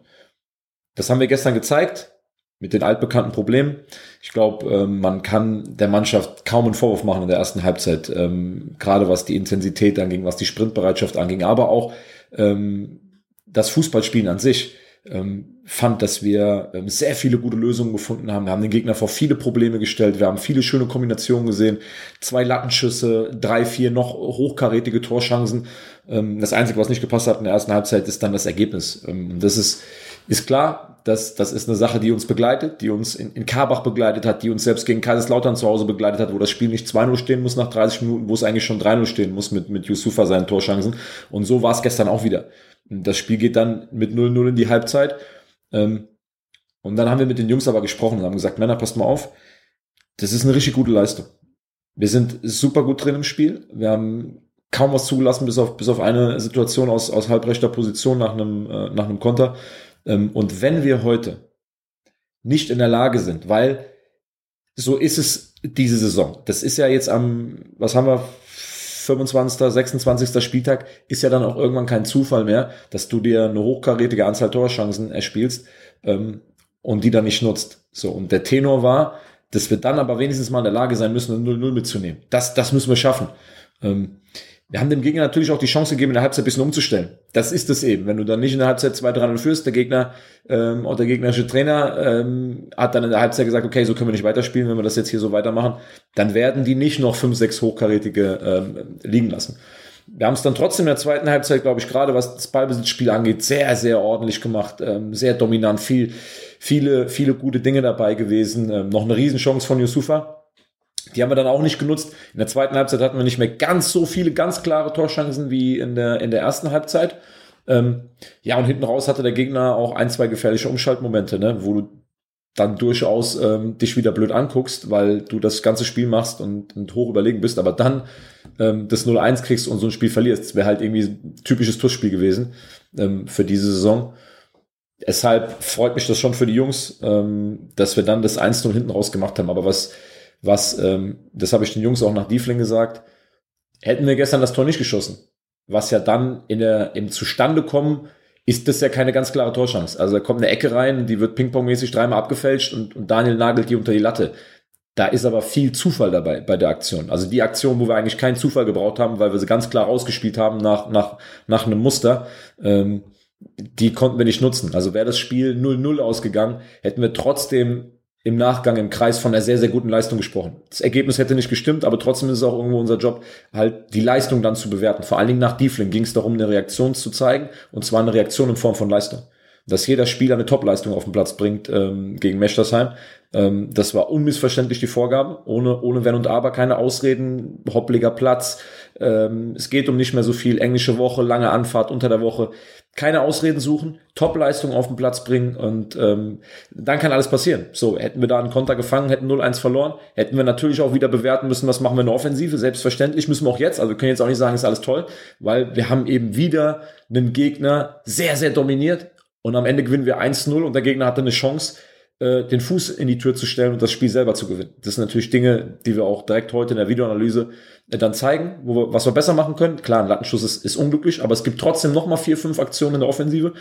Das 0.94 1.10
haben 1.10 1.20
wir 1.20 1.26
gestern 1.26 1.54
gezeigt 1.54 2.12
mit 2.60 2.72
den 2.72 2.82
altbekannten 2.82 3.32
Problemen. 3.32 3.76
Ich 4.22 4.32
glaube, 4.32 4.72
ähm, 4.72 5.00
man 5.00 5.22
kann 5.22 5.76
der 5.76 5.88
Mannschaft 5.88 6.44
kaum 6.44 6.66
einen 6.66 6.74
Vorwurf 6.74 7.04
machen 7.04 7.22
in 7.22 7.28
der 7.28 7.38
ersten 7.38 7.62
Halbzeit, 7.62 8.10
ähm, 8.10 8.76
gerade 8.78 9.08
was 9.08 9.24
die 9.24 9.36
Intensität 9.36 9.98
anging, 9.98 10.24
was 10.24 10.36
die 10.36 10.46
Sprintbereitschaft 10.46 11.16
anging, 11.16 11.42
aber 11.42 11.68
auch 11.68 11.92
ähm, 12.32 13.22
das 13.46 13.70
Fußballspielen 13.70 14.28
an 14.28 14.38
sich 14.38 14.76
ähm, 15.10 15.56
fand, 15.66 16.02
dass 16.02 16.22
wir 16.22 16.70
ähm, 16.74 16.88
sehr 16.88 17.14
viele 17.14 17.38
gute 17.38 17.56
Lösungen 17.56 17.92
gefunden 17.92 18.32
haben. 18.32 18.46
Wir 18.46 18.52
haben 18.52 18.62
den 18.62 18.70
Gegner 18.70 18.94
vor 18.94 19.08
viele 19.08 19.34
Probleme 19.34 19.78
gestellt. 19.78 20.18
Wir 20.18 20.26
haben 20.26 20.38
viele 20.38 20.62
schöne 20.62 20.86
Kombinationen 20.86 21.46
gesehen. 21.46 21.78
Zwei 22.20 22.42
Lattenschüsse, 22.42 23.30
drei, 23.38 23.64
vier 23.64 23.90
noch 23.90 24.14
hochkarätige 24.14 25.00
Torchancen. 25.00 25.66
Ähm, 26.08 26.40
das 26.40 26.52
Einzige, 26.52 26.78
was 26.78 26.88
nicht 26.88 27.02
gepasst 27.02 27.26
hat 27.26 27.38
in 27.38 27.44
der 27.44 27.52
ersten 27.52 27.72
Halbzeit, 27.72 28.08
ist 28.08 28.22
dann 28.22 28.32
das 28.32 28.46
Ergebnis. 28.46 29.04
Ähm, 29.06 29.40
das 29.40 29.58
ist, 29.58 29.82
ist 30.26 30.46
klar, 30.46 31.00
dass 31.04 31.34
das 31.34 31.52
ist 31.52 31.68
eine 31.68 31.76
Sache, 31.76 32.00
die 32.00 32.10
uns 32.10 32.26
begleitet, 32.26 32.80
die 32.80 32.88
uns 32.88 33.14
in, 33.14 33.32
in 33.32 33.44
Karbach 33.44 33.82
begleitet 33.82 34.24
hat, 34.24 34.42
die 34.42 34.48
uns 34.48 34.64
selbst 34.64 34.86
gegen 34.86 35.02
Kaiserslautern 35.02 35.54
zu 35.54 35.66
Hause 35.66 35.84
begleitet 35.84 36.20
hat, 36.20 36.32
wo 36.32 36.38
das 36.38 36.48
Spiel 36.48 36.70
nicht 36.70 36.86
2-0 36.86 37.18
stehen 37.18 37.42
muss 37.42 37.56
nach 37.56 37.68
30 37.68 38.02
Minuten, 38.02 38.28
wo 38.28 38.34
es 38.34 38.42
eigentlich 38.42 38.64
schon 38.64 38.80
3-0 38.80 39.04
stehen 39.04 39.34
muss 39.34 39.50
mit, 39.50 39.68
mit 39.68 39.84
Yusufa 39.84 40.24
seinen 40.24 40.46
Torchancen. 40.46 40.94
Und 41.30 41.44
so 41.44 41.62
war 41.62 41.72
es 41.72 41.82
gestern 41.82 42.08
auch 42.08 42.24
wieder. 42.24 42.46
Das 42.84 43.16
Spiel 43.16 43.38
geht 43.38 43.56
dann 43.56 43.88
mit 43.92 44.12
0-0 44.12 44.48
in 44.48 44.56
die 44.56 44.68
Halbzeit. 44.68 45.16
Ähm, 45.72 46.08
und 46.82 46.96
dann 46.96 47.08
haben 47.08 47.18
wir 47.18 47.26
mit 47.26 47.38
den 47.38 47.48
Jungs 47.48 47.66
aber 47.66 47.80
gesprochen 47.80 48.18
und 48.18 48.24
haben 48.24 48.34
gesagt, 48.34 48.58
Männer, 48.58 48.76
passt 48.76 48.96
mal 48.96 49.04
auf, 49.04 49.32
das 50.18 50.32
ist 50.32 50.44
eine 50.44 50.54
richtig 50.54 50.74
gute 50.74 50.90
Leistung. 50.90 51.26
Wir 51.96 52.08
sind 52.08 52.40
super 52.42 52.82
gut 52.82 53.04
drin 53.04 53.14
im 53.14 53.24
Spiel. 53.24 53.66
Wir 53.72 53.90
haben 53.90 54.42
kaum 54.70 54.92
was 54.92 55.06
zugelassen, 55.06 55.46
bis 55.46 55.58
auf, 55.58 55.76
bis 55.76 55.88
auf 55.88 56.00
eine 56.00 56.40
Situation 56.40 56.90
aus, 56.90 57.10
aus 57.10 57.28
halbrechter 57.28 57.68
Position 57.68 58.18
nach 58.18 58.32
einem, 58.32 58.70
äh, 58.70 58.90
nach 58.90 59.04
einem 59.04 59.20
Konter. 59.20 59.56
Ähm, 60.04 60.30
und 60.32 60.60
wenn 60.60 60.84
wir 60.84 61.04
heute 61.04 61.48
nicht 62.42 62.70
in 62.70 62.78
der 62.78 62.88
Lage 62.88 63.20
sind, 63.20 63.48
weil 63.48 63.86
so 64.76 64.96
ist 64.96 65.18
es 65.18 65.54
diese 65.62 65.96
Saison. 65.98 66.42
Das 66.44 66.62
ist 66.62 66.76
ja 66.76 66.86
jetzt 66.86 67.08
am, 67.08 67.60
was 67.78 67.94
haben 67.94 68.06
wir, 68.06 68.28
25., 69.04 69.72
26. 69.72 70.42
Spieltag 70.42 70.86
ist 71.08 71.22
ja 71.22 71.30
dann 71.30 71.44
auch 71.44 71.56
irgendwann 71.56 71.86
kein 71.86 72.04
Zufall 72.04 72.44
mehr, 72.44 72.70
dass 72.90 73.08
du 73.08 73.20
dir 73.20 73.44
eine 73.44 73.60
hochkarätige 73.60 74.26
Anzahl 74.26 74.50
Torchancen 74.50 75.10
erspielst 75.12 75.66
ähm, 76.02 76.40
und 76.82 77.04
die 77.04 77.10
dann 77.10 77.24
nicht 77.24 77.42
nutzt. 77.42 77.86
So, 77.92 78.10
und 78.10 78.32
der 78.32 78.44
Tenor 78.44 78.82
war, 78.82 79.20
dass 79.50 79.70
wir 79.70 79.76
dann 79.76 79.98
aber 79.98 80.18
wenigstens 80.18 80.50
mal 80.50 80.58
in 80.58 80.64
der 80.64 80.72
Lage 80.72 80.96
sein 80.96 81.12
müssen, 81.12 81.34
ein 81.34 81.46
0-0 81.46 81.72
mitzunehmen. 81.72 82.22
Das, 82.30 82.54
das 82.54 82.72
müssen 82.72 82.88
wir 82.88 82.96
schaffen. 82.96 83.28
Ähm, 83.82 84.20
wir 84.74 84.80
haben 84.80 84.90
dem 84.90 85.02
Gegner 85.02 85.22
natürlich 85.22 85.52
auch 85.52 85.58
die 85.58 85.66
Chance 85.66 85.94
gegeben, 85.94 86.10
in 86.10 86.14
der 86.14 86.24
Halbzeit 86.24 86.42
ein 86.42 86.46
bisschen 86.46 86.64
umzustellen. 86.64 87.10
Das 87.32 87.52
ist 87.52 87.70
es 87.70 87.84
eben. 87.84 88.06
Wenn 88.06 88.16
du 88.16 88.24
dann 88.24 88.40
nicht 88.40 88.54
in 88.54 88.58
der 88.58 88.66
Halbzeit 88.66 88.94
2-3 88.94 89.38
führst, 89.38 89.66
der 89.66 89.72
Gegner 89.72 90.14
ähm, 90.48 90.84
oder 90.84 90.96
der 90.96 91.06
gegnerische 91.06 91.46
Trainer 91.46 91.96
ähm, 91.96 92.70
hat 92.76 92.96
dann 92.96 93.04
in 93.04 93.10
der 93.10 93.20
Halbzeit 93.20 93.46
gesagt, 93.46 93.64
okay, 93.64 93.84
so 93.84 93.94
können 93.94 94.08
wir 94.08 94.12
nicht 94.12 94.24
weiterspielen, 94.24 94.68
wenn 94.68 94.76
wir 94.76 94.82
das 94.82 94.96
jetzt 94.96 95.10
hier 95.10 95.20
so 95.20 95.30
weitermachen, 95.30 95.74
dann 96.16 96.34
werden 96.34 96.64
die 96.64 96.74
nicht 96.74 96.98
noch 96.98 97.14
5, 97.14 97.36
6 97.36 97.62
hochkarätige 97.62 98.40
ähm, 98.44 98.98
liegen 99.04 99.30
lassen. 99.30 99.60
Wir 100.08 100.26
haben 100.26 100.34
es 100.34 100.42
dann 100.42 100.56
trotzdem 100.56 100.86
in 100.86 100.88
der 100.88 100.96
zweiten 100.96 101.30
Halbzeit, 101.30 101.62
glaube 101.62 101.78
ich, 101.78 101.86
gerade 101.86 102.12
was 102.12 102.34
das 102.34 102.48
Ballbesitzspiel 102.48 103.10
angeht, 103.10 103.44
sehr, 103.44 103.76
sehr 103.76 104.00
ordentlich 104.00 104.40
gemacht, 104.40 104.80
ähm, 104.80 105.14
sehr 105.14 105.34
dominant, 105.34 105.78
viel, 105.78 106.10
viele, 106.58 107.08
viele 107.08 107.34
gute 107.34 107.60
Dinge 107.60 107.80
dabei 107.80 108.14
gewesen. 108.14 108.72
Ähm, 108.72 108.88
noch 108.88 109.04
eine 109.04 109.16
Riesenchance 109.16 109.68
von 109.68 109.78
Yusufa 109.78 110.43
Die 111.14 111.22
haben 111.22 111.30
wir 111.30 111.36
dann 111.36 111.46
auch 111.46 111.62
nicht 111.62 111.78
genutzt. 111.78 112.14
In 112.32 112.38
der 112.38 112.46
zweiten 112.46 112.74
Halbzeit 112.74 113.00
hatten 113.00 113.16
wir 113.16 113.24
nicht 113.24 113.38
mehr 113.38 113.48
ganz 113.48 113.92
so 113.92 114.06
viele 114.06 114.32
ganz 114.32 114.62
klare 114.62 114.92
Torchancen 114.92 115.50
wie 115.50 115.78
in 115.78 115.94
der, 115.94 116.20
in 116.20 116.30
der 116.30 116.40
ersten 116.40 116.70
Halbzeit. 116.70 117.16
Ähm, 117.66 118.10
ja, 118.42 118.58
und 118.58 118.66
hinten 118.66 118.84
raus 118.84 119.08
hatte 119.08 119.22
der 119.22 119.32
Gegner 119.32 119.76
auch 119.76 119.94
ein, 119.94 120.10
zwei 120.10 120.26
gefährliche 120.26 120.68
Umschaltmomente, 120.68 121.38
ne, 121.38 121.58
wo 121.60 121.74
du 121.74 121.88
dann 122.54 122.76
durchaus 122.76 123.36
ähm, 123.36 123.78
dich 123.78 123.96
wieder 123.96 124.12
blöd 124.12 124.30
anguckst, 124.30 124.90
weil 124.90 125.22
du 125.22 125.40
das 125.40 125.62
ganze 125.62 125.84
Spiel 125.84 126.06
machst 126.06 126.40
und, 126.40 126.76
und 126.76 126.94
hoch 126.94 127.10
überlegen 127.10 127.40
bist, 127.40 127.58
aber 127.58 127.72
dann 127.72 128.04
ähm, 128.60 128.86
das 128.86 129.06
0-1 129.06 129.42
kriegst 129.42 129.66
und 129.66 129.78
so 129.78 129.86
ein 129.86 129.92
Spiel 129.92 130.10
verlierst. 130.10 130.44
Das 130.44 130.54
wäre 130.54 130.66
halt 130.66 130.80
irgendwie 130.80 131.02
ein 131.02 131.34
typisches 131.42 131.78
Tussspiel 131.78 132.10
gewesen 132.10 132.52
ähm, 132.96 133.26
für 133.26 133.44
diese 133.44 133.72
Saison. 133.72 134.14
Deshalb 135.04 135.62
freut 135.62 135.96
mich 135.96 136.06
das 136.06 136.18
schon 136.18 136.34
für 136.34 136.46
die 136.46 136.54
Jungs, 136.54 137.00
ähm, 137.02 137.70
dass 137.74 137.96
wir 137.96 138.04
dann 138.04 138.22
das 138.22 138.40
1-0 138.40 138.72
hinten 138.72 138.90
raus 138.90 139.10
gemacht 139.10 139.38
haben. 139.38 139.50
Aber 139.50 139.64
was, 139.64 139.92
was, 140.44 140.78
ähm, 140.78 141.18
das 141.32 141.52
habe 141.52 141.64
ich 141.64 141.72
den 141.72 141.82
Jungs 141.82 142.02
auch 142.02 142.12
nach 142.12 142.28
Diefling 142.28 142.58
gesagt, 142.58 143.02
hätten 143.82 144.06
wir 144.06 144.16
gestern 144.16 144.40
das 144.40 144.52
Tor 144.52 144.64
nicht 144.64 144.78
geschossen, 144.78 145.18
was 145.66 145.90
ja 145.90 145.98
dann 145.98 146.42
in 146.48 146.58
der, 146.58 146.94
im 146.96 147.10
Zustandekommen 147.10 148.08
ist 148.46 148.68
das 148.68 148.80
ja 148.80 148.90
keine 148.90 149.12
ganz 149.12 149.32
klare 149.32 149.52
Torchance. 149.52 149.98
Also 149.98 150.18
da 150.18 150.20
kommt 150.20 150.40
eine 150.40 150.48
Ecke 150.48 150.72
rein, 150.72 151.06
die 151.06 151.18
wird 151.18 151.34
pingpongmäßig 151.34 151.90
dreimal 151.90 152.18
abgefälscht 152.18 152.74
und, 152.74 152.94
und 152.94 153.10
Daniel 153.10 153.36
nagelt 153.36 153.70
die 153.70 153.76
unter 153.76 153.92
die 153.92 153.98
Latte. 153.98 154.32
Da 154.96 155.06
ist 155.06 155.24
aber 155.24 155.42
viel 155.42 155.72
Zufall 155.72 156.10
dabei 156.10 156.40
bei 156.40 156.56
der 156.56 156.68
Aktion. 156.68 157.10
Also 157.10 157.28
die 157.28 157.42
Aktion, 157.42 157.80
wo 157.80 157.88
wir 157.88 157.96
eigentlich 157.96 158.18
keinen 158.18 158.36
Zufall 158.36 158.64
gebraucht 158.64 158.98
haben, 158.98 159.18
weil 159.18 159.32
wir 159.32 159.40
sie 159.40 159.46
ganz 159.46 159.70
klar 159.70 159.86
rausgespielt 159.86 160.38
haben 160.38 160.58
nach, 160.58 160.88
nach, 160.90 161.18
nach 161.46 161.66
einem 161.66 161.78
Muster, 161.78 162.26
ähm, 162.62 163.02
die 163.40 163.92
konnten 163.92 164.18
wir 164.18 164.24
nicht 164.24 164.40
nutzen. 164.40 164.74
Also 164.74 164.94
wäre 164.94 165.06
das 165.06 165.18
Spiel 165.18 165.58
0-0 165.60 165.98
ausgegangen, 165.98 166.60
hätten 166.82 167.02
wir 167.02 167.12
trotzdem 167.12 167.93
im 168.24 168.36
Nachgang 168.36 168.76
im 168.76 168.88
Kreis 168.88 169.18
von 169.18 169.34
einer 169.34 169.42
sehr, 169.42 169.58
sehr 169.58 169.68
guten 169.68 169.90
Leistung 169.90 170.16
gesprochen. 170.16 170.56
Das 170.70 170.80
Ergebnis 170.80 171.18
hätte 171.18 171.34
nicht 171.34 171.50
gestimmt, 171.50 171.84
aber 171.84 171.98
trotzdem 171.98 172.30
ist 172.30 172.38
es 172.38 172.42
auch 172.42 172.56
irgendwo 172.56 172.80
unser 172.80 172.96
Job, 172.96 173.22
halt 173.52 173.92
die 173.92 174.00
Leistung 174.00 174.42
dann 174.42 174.56
zu 174.56 174.70
bewerten. 174.70 175.02
Vor 175.02 175.18
allen 175.18 175.28
Dingen 175.28 175.38
nach 175.38 175.58
Diefling 175.58 175.90
ging 175.90 176.04
es 176.04 176.14
darum, 176.14 176.32
eine 176.32 176.48
Reaktion 176.48 176.94
zu 176.94 177.10
zeigen, 177.10 177.50
und 177.70 177.84
zwar 177.84 178.00
eine 178.00 178.14
Reaktion 178.14 178.48
in 178.48 178.56
Form 178.56 178.74
von 178.74 178.88
Leistung. 178.88 179.20
Dass 179.66 179.86
jeder 179.86 180.06
Spieler 180.06 180.34
eine 180.34 180.46
Topleistung 180.46 180.92
auf 180.92 181.04
den 181.04 181.12
Platz 181.12 181.36
bringt 181.36 181.68
ähm, 181.68 182.16
gegen 182.16 182.38
Mechtersheim. 182.38 182.90
Ähm, 183.32 183.70
das 183.72 183.94
war 183.94 184.10
unmissverständlich 184.10 184.80
die 184.80 184.86
Vorgabe, 184.86 185.38
ohne, 185.46 185.80
ohne 185.80 186.04
Wenn 186.04 186.14
und 186.14 186.26
Aber, 186.26 186.52
keine 186.52 186.76
Ausreden, 186.76 187.64
hoppliger 187.72 188.10
Platz. 188.10 188.62
Ähm, 189.00 189.54
es 189.56 189.70
geht 189.70 189.88
um 189.88 189.96
nicht 189.96 190.12
mehr 190.12 190.22
so 190.22 190.32
viel, 190.32 190.58
englische 190.58 190.98
Woche, 190.98 191.22
lange 191.22 191.50
Anfahrt 191.50 191.90
unter 191.90 192.08
der 192.08 192.20
Woche 192.20 192.50
keine 192.96 193.22
Ausreden 193.22 193.58
suchen, 193.58 193.98
Top-Leistung 194.14 194.72
auf 194.72 194.86
den 194.86 194.96
Platz 194.96 195.24
bringen 195.24 195.56
und 195.56 195.96
ähm, 195.96 196.40
dann 196.70 197.00
kann 197.00 197.10
alles 197.10 197.28
passieren. 197.28 197.66
So, 197.72 197.98
hätten 197.98 198.20
wir 198.20 198.28
da 198.28 198.38
einen 198.38 198.50
Konter 198.50 198.76
gefangen, 198.76 199.08
hätten 199.08 199.30
0-1 199.30 199.60
verloren, 199.60 199.94
hätten 200.14 200.36
wir 200.36 200.44
natürlich 200.44 200.80
auch 200.80 200.94
wieder 200.94 201.08
bewerten 201.08 201.48
müssen, 201.48 201.66
was 201.66 201.80
machen 201.80 201.96
wir 201.96 202.02
in 202.02 202.06
der 202.06 202.14
Offensive. 202.14 202.56
Selbstverständlich 202.56 203.26
müssen 203.26 203.46
wir 203.46 203.50
auch 203.50 203.58
jetzt, 203.58 203.80
also 203.80 203.90
wir 203.90 203.96
können 203.96 204.10
jetzt 204.10 204.22
auch 204.22 204.28
nicht 204.28 204.38
sagen, 204.38 204.54
ist 204.54 204.64
alles 204.64 204.80
toll, 204.80 205.06
weil 205.40 205.74
wir 205.74 205.90
haben 205.90 206.06
eben 206.06 206.36
wieder 206.36 206.82
einen 207.10 207.32
Gegner 207.32 208.00
sehr, 208.04 208.36
sehr 208.36 208.50
dominiert 208.50 209.10
und 209.44 209.56
am 209.56 209.66
Ende 209.66 209.84
gewinnen 209.84 210.06
wir 210.06 210.20
1-0 210.20 210.62
und 210.62 210.72
der 210.72 210.80
Gegner 210.80 211.04
hatte 211.04 211.20
eine 211.20 211.30
Chance, 211.30 211.76
äh, 212.18 212.44
den 212.44 212.60
Fuß 212.60 212.88
in 212.90 213.08
die 213.08 213.18
Tür 213.18 213.34
zu 213.34 213.44
stellen 213.44 213.74
und 213.74 213.82
das 213.82 213.92
Spiel 213.92 214.08
selber 214.08 214.32
zu 214.32 214.48
gewinnen. 214.48 214.70
Das 214.82 214.94
sind 214.94 215.04
natürlich 215.04 215.28
Dinge, 215.28 215.78
die 215.84 215.96
wir 215.96 216.04
auch 216.04 216.22
direkt 216.22 216.54
heute 216.54 216.72
in 216.72 216.78
der 216.78 216.88
Videoanalyse 216.88 217.50
äh, 217.90 217.98
dann 217.98 218.14
zeigen, 218.14 218.60
wo 218.64 218.74
wir, 218.74 218.92
was 218.94 219.04
wir 219.04 219.12
besser 219.12 219.34
machen 219.34 219.54
können. 219.54 219.82
Klar, 219.82 220.02
ein 220.02 220.08
Lattenschuss 220.08 220.42
ist, 220.42 220.64
ist 220.64 220.76
unglücklich, 220.76 221.22
aber 221.22 221.34
es 221.34 221.44
gibt 221.44 221.60
trotzdem 221.60 221.92
noch 221.92 222.06
mal 222.06 222.16
vier, 222.16 222.38
fünf 222.38 222.58
Aktionen 222.58 222.94
in 222.94 223.00
der 223.00 223.08
Offensive, 223.08 223.52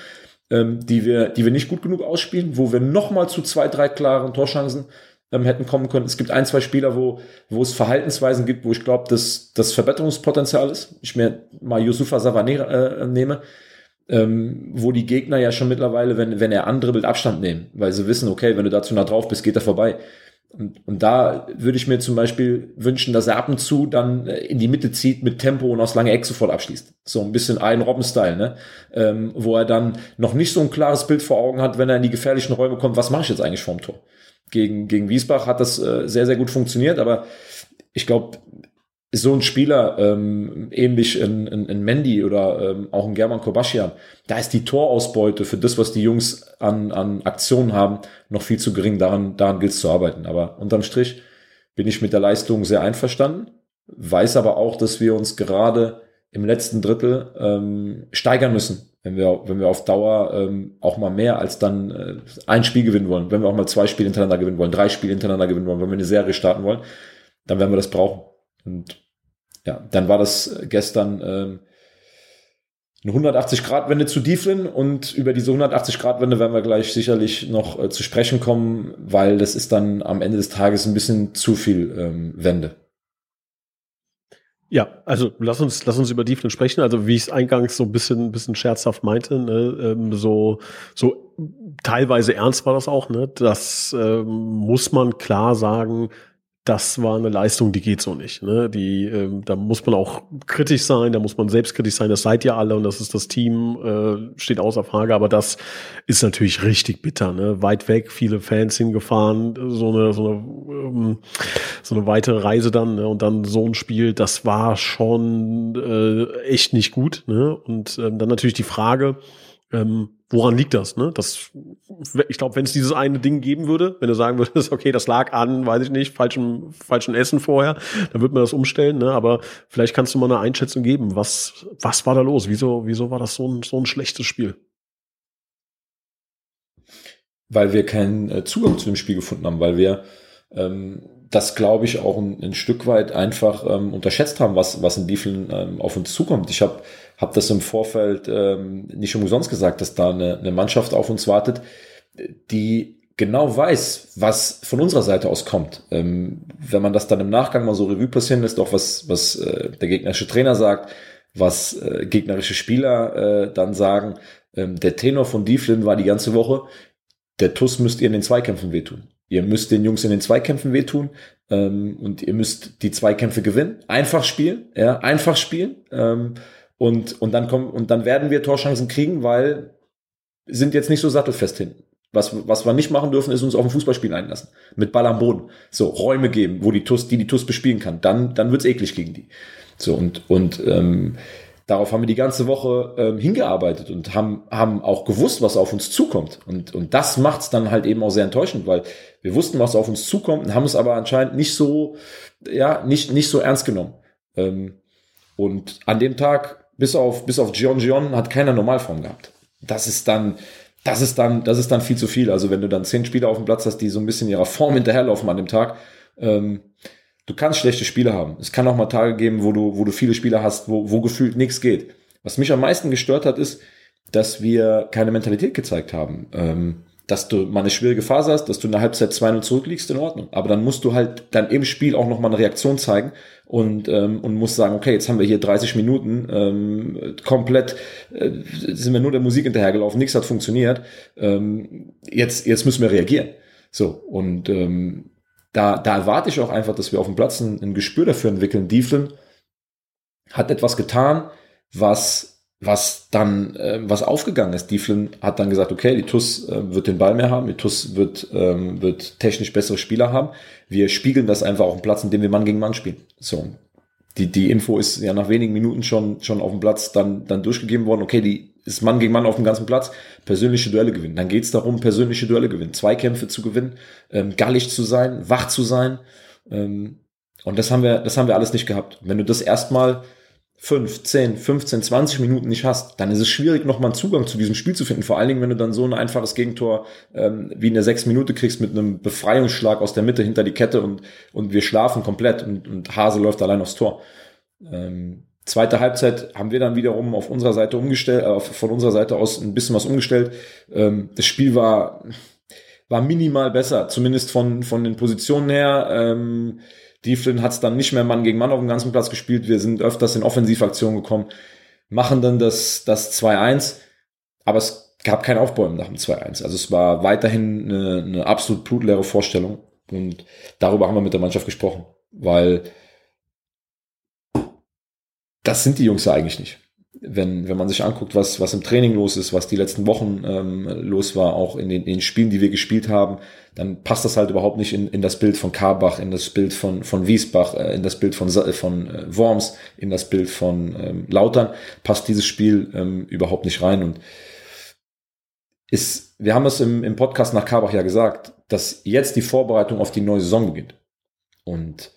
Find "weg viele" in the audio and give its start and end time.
107.89-108.39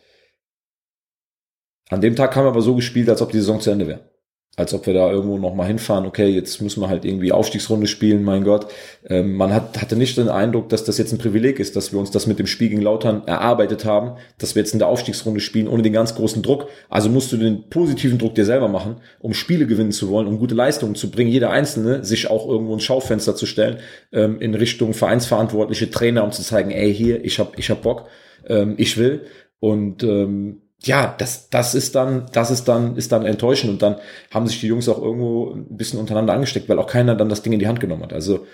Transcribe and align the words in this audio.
an 1.90 2.00
dem 2.00 2.16
Tag 2.16 2.34
haben 2.34 2.44
wir 2.44 2.50
aber 2.50 2.62
so 2.62 2.74
gespielt, 2.74 3.10
als 3.10 3.20
ob 3.20 3.30
die 3.30 3.38
Saison 3.38 3.60
zu 3.60 3.70
Ende 3.70 3.86
wäre 3.86 4.15
als 4.56 4.72
ob 4.72 4.86
wir 4.86 4.94
da 4.94 5.10
irgendwo 5.10 5.36
noch 5.36 5.54
mal 5.54 5.66
hinfahren, 5.66 6.06
okay, 6.06 6.28
jetzt 6.28 6.62
müssen 6.62 6.80
wir 6.80 6.88
halt 6.88 7.04
irgendwie 7.04 7.30
Aufstiegsrunde 7.30 7.86
spielen, 7.86 8.24
mein 8.24 8.42
Gott. 8.42 8.68
Ähm, 9.06 9.34
man 9.34 9.52
hat, 9.52 9.82
hatte 9.82 9.96
nicht 9.96 10.16
den 10.16 10.30
Eindruck, 10.30 10.70
dass 10.70 10.82
das 10.82 10.96
jetzt 10.96 11.12
ein 11.12 11.18
Privileg 11.18 11.60
ist, 11.60 11.76
dass 11.76 11.92
wir 11.92 12.00
uns 12.00 12.10
das 12.10 12.26
mit 12.26 12.38
dem 12.38 12.46
Spiel 12.46 12.70
gegen 12.70 12.80
Lautern 12.80 13.22
erarbeitet 13.26 13.84
haben, 13.84 14.16
dass 14.38 14.54
wir 14.54 14.62
jetzt 14.62 14.72
in 14.72 14.78
der 14.78 14.88
Aufstiegsrunde 14.88 15.40
spielen, 15.40 15.68
ohne 15.68 15.82
den 15.82 15.92
ganz 15.92 16.14
großen 16.14 16.42
Druck. 16.42 16.68
Also 16.88 17.10
musst 17.10 17.32
du 17.32 17.36
den 17.36 17.68
positiven 17.68 18.18
Druck 18.18 18.34
dir 18.34 18.46
selber 18.46 18.68
machen, 18.68 18.96
um 19.20 19.34
Spiele 19.34 19.66
gewinnen 19.66 19.92
zu 19.92 20.08
wollen, 20.08 20.26
um 20.26 20.38
gute 20.38 20.54
Leistungen 20.54 20.94
zu 20.94 21.10
bringen. 21.10 21.30
Jeder 21.30 21.50
Einzelne 21.50 22.02
sich 22.02 22.30
auch 22.30 22.48
irgendwo 22.48 22.72
ins 22.72 22.84
Schaufenster 22.84 23.36
zu 23.36 23.44
stellen, 23.44 23.76
ähm, 24.12 24.40
in 24.40 24.54
Richtung 24.54 24.94
Vereinsverantwortliche 24.94 25.90
Trainer, 25.90 26.24
um 26.24 26.32
zu 26.32 26.42
zeigen, 26.42 26.70
ey, 26.70 26.94
hier, 26.94 27.22
ich 27.22 27.38
hab, 27.38 27.58
ich 27.58 27.68
hab 27.68 27.82
Bock, 27.82 28.06
ähm, 28.48 28.74
ich 28.78 28.96
will. 28.96 29.26
Und 29.60 30.02
ähm, 30.02 30.62
ja, 30.82 31.14
das, 31.18 31.48
das 31.50 31.74
ist 31.74 31.94
dann, 31.94 32.26
das 32.32 32.50
ist 32.50 32.68
dann, 32.68 32.96
ist 32.96 33.12
dann 33.12 33.24
enttäuschend 33.24 33.72
und 33.72 33.82
dann 33.82 33.96
haben 34.30 34.46
sich 34.46 34.60
die 34.60 34.66
Jungs 34.66 34.88
auch 34.88 35.00
irgendwo 35.00 35.52
ein 35.52 35.76
bisschen 35.76 35.98
untereinander 35.98 36.34
angesteckt, 36.34 36.68
weil 36.68 36.78
auch 36.78 36.86
keiner 36.86 37.14
dann 37.14 37.28
das 37.28 37.42
Ding 37.42 37.52
in 37.52 37.58
die 37.58 37.66
Hand 37.66 37.80
genommen 37.80 38.02
hat. 38.02 38.12
Also 38.12 38.46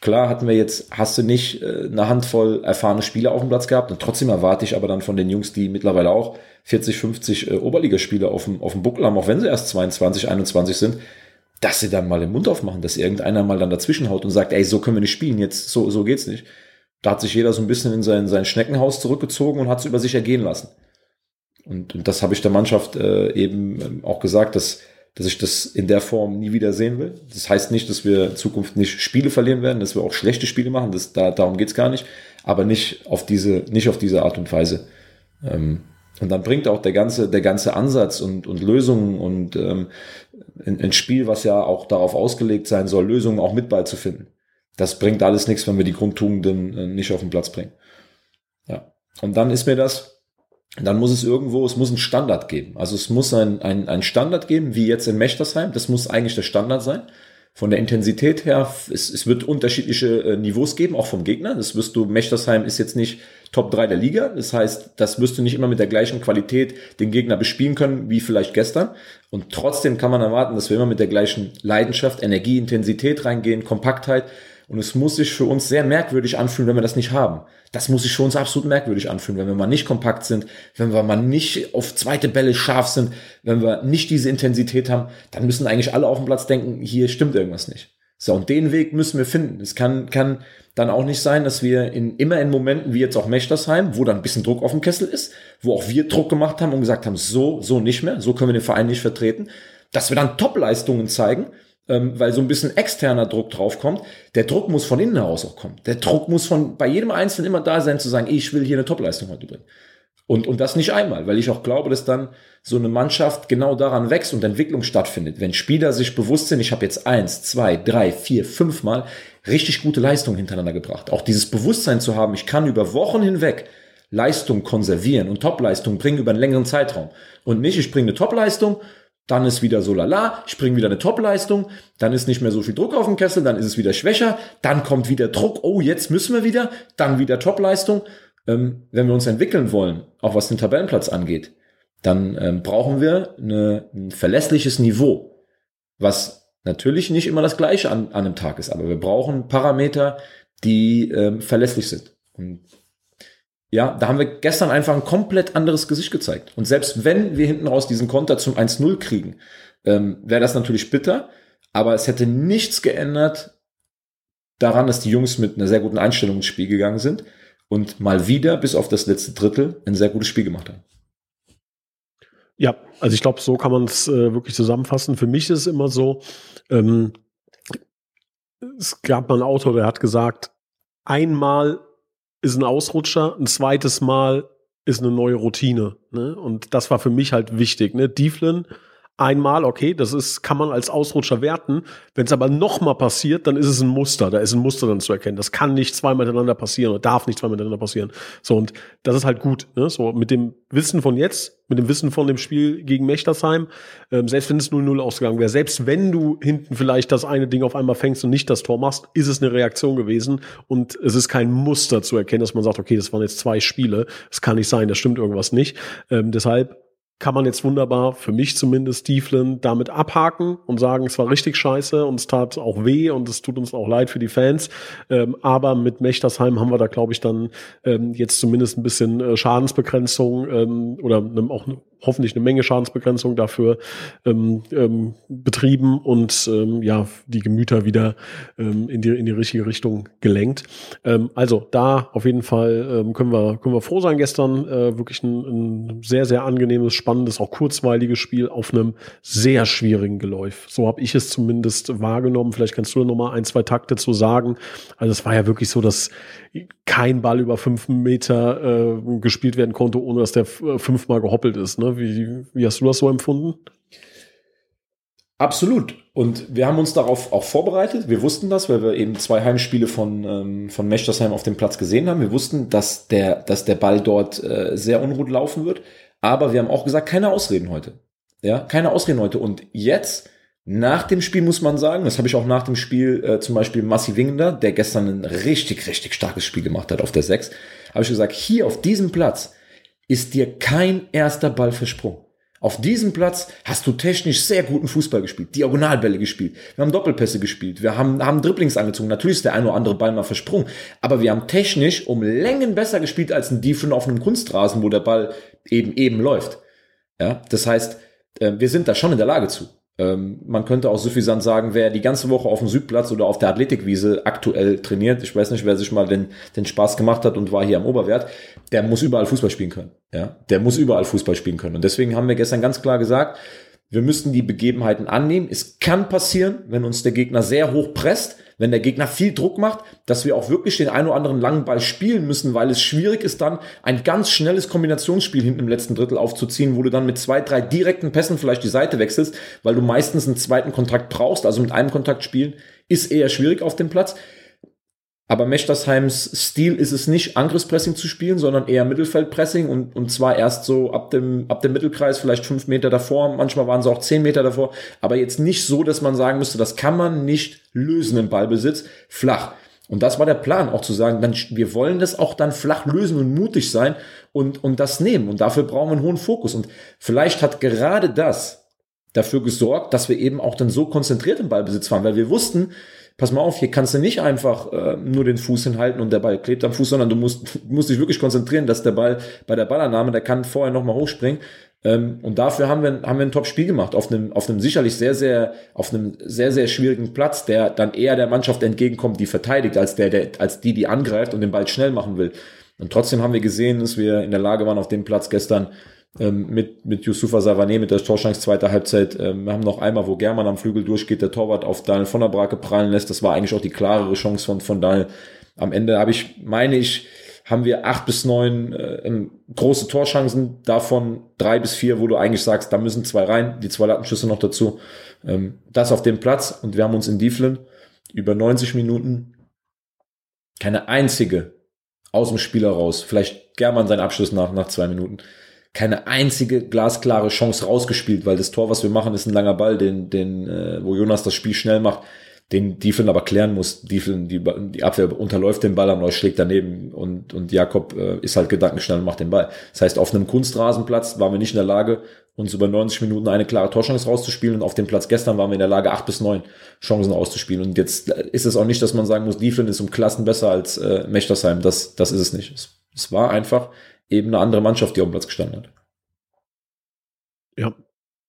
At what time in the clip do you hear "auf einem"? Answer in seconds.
248.48-248.94, 303.92-304.18, 383.94-384.32, 384.32-384.58, 385.74-386.16, 439.98-440.26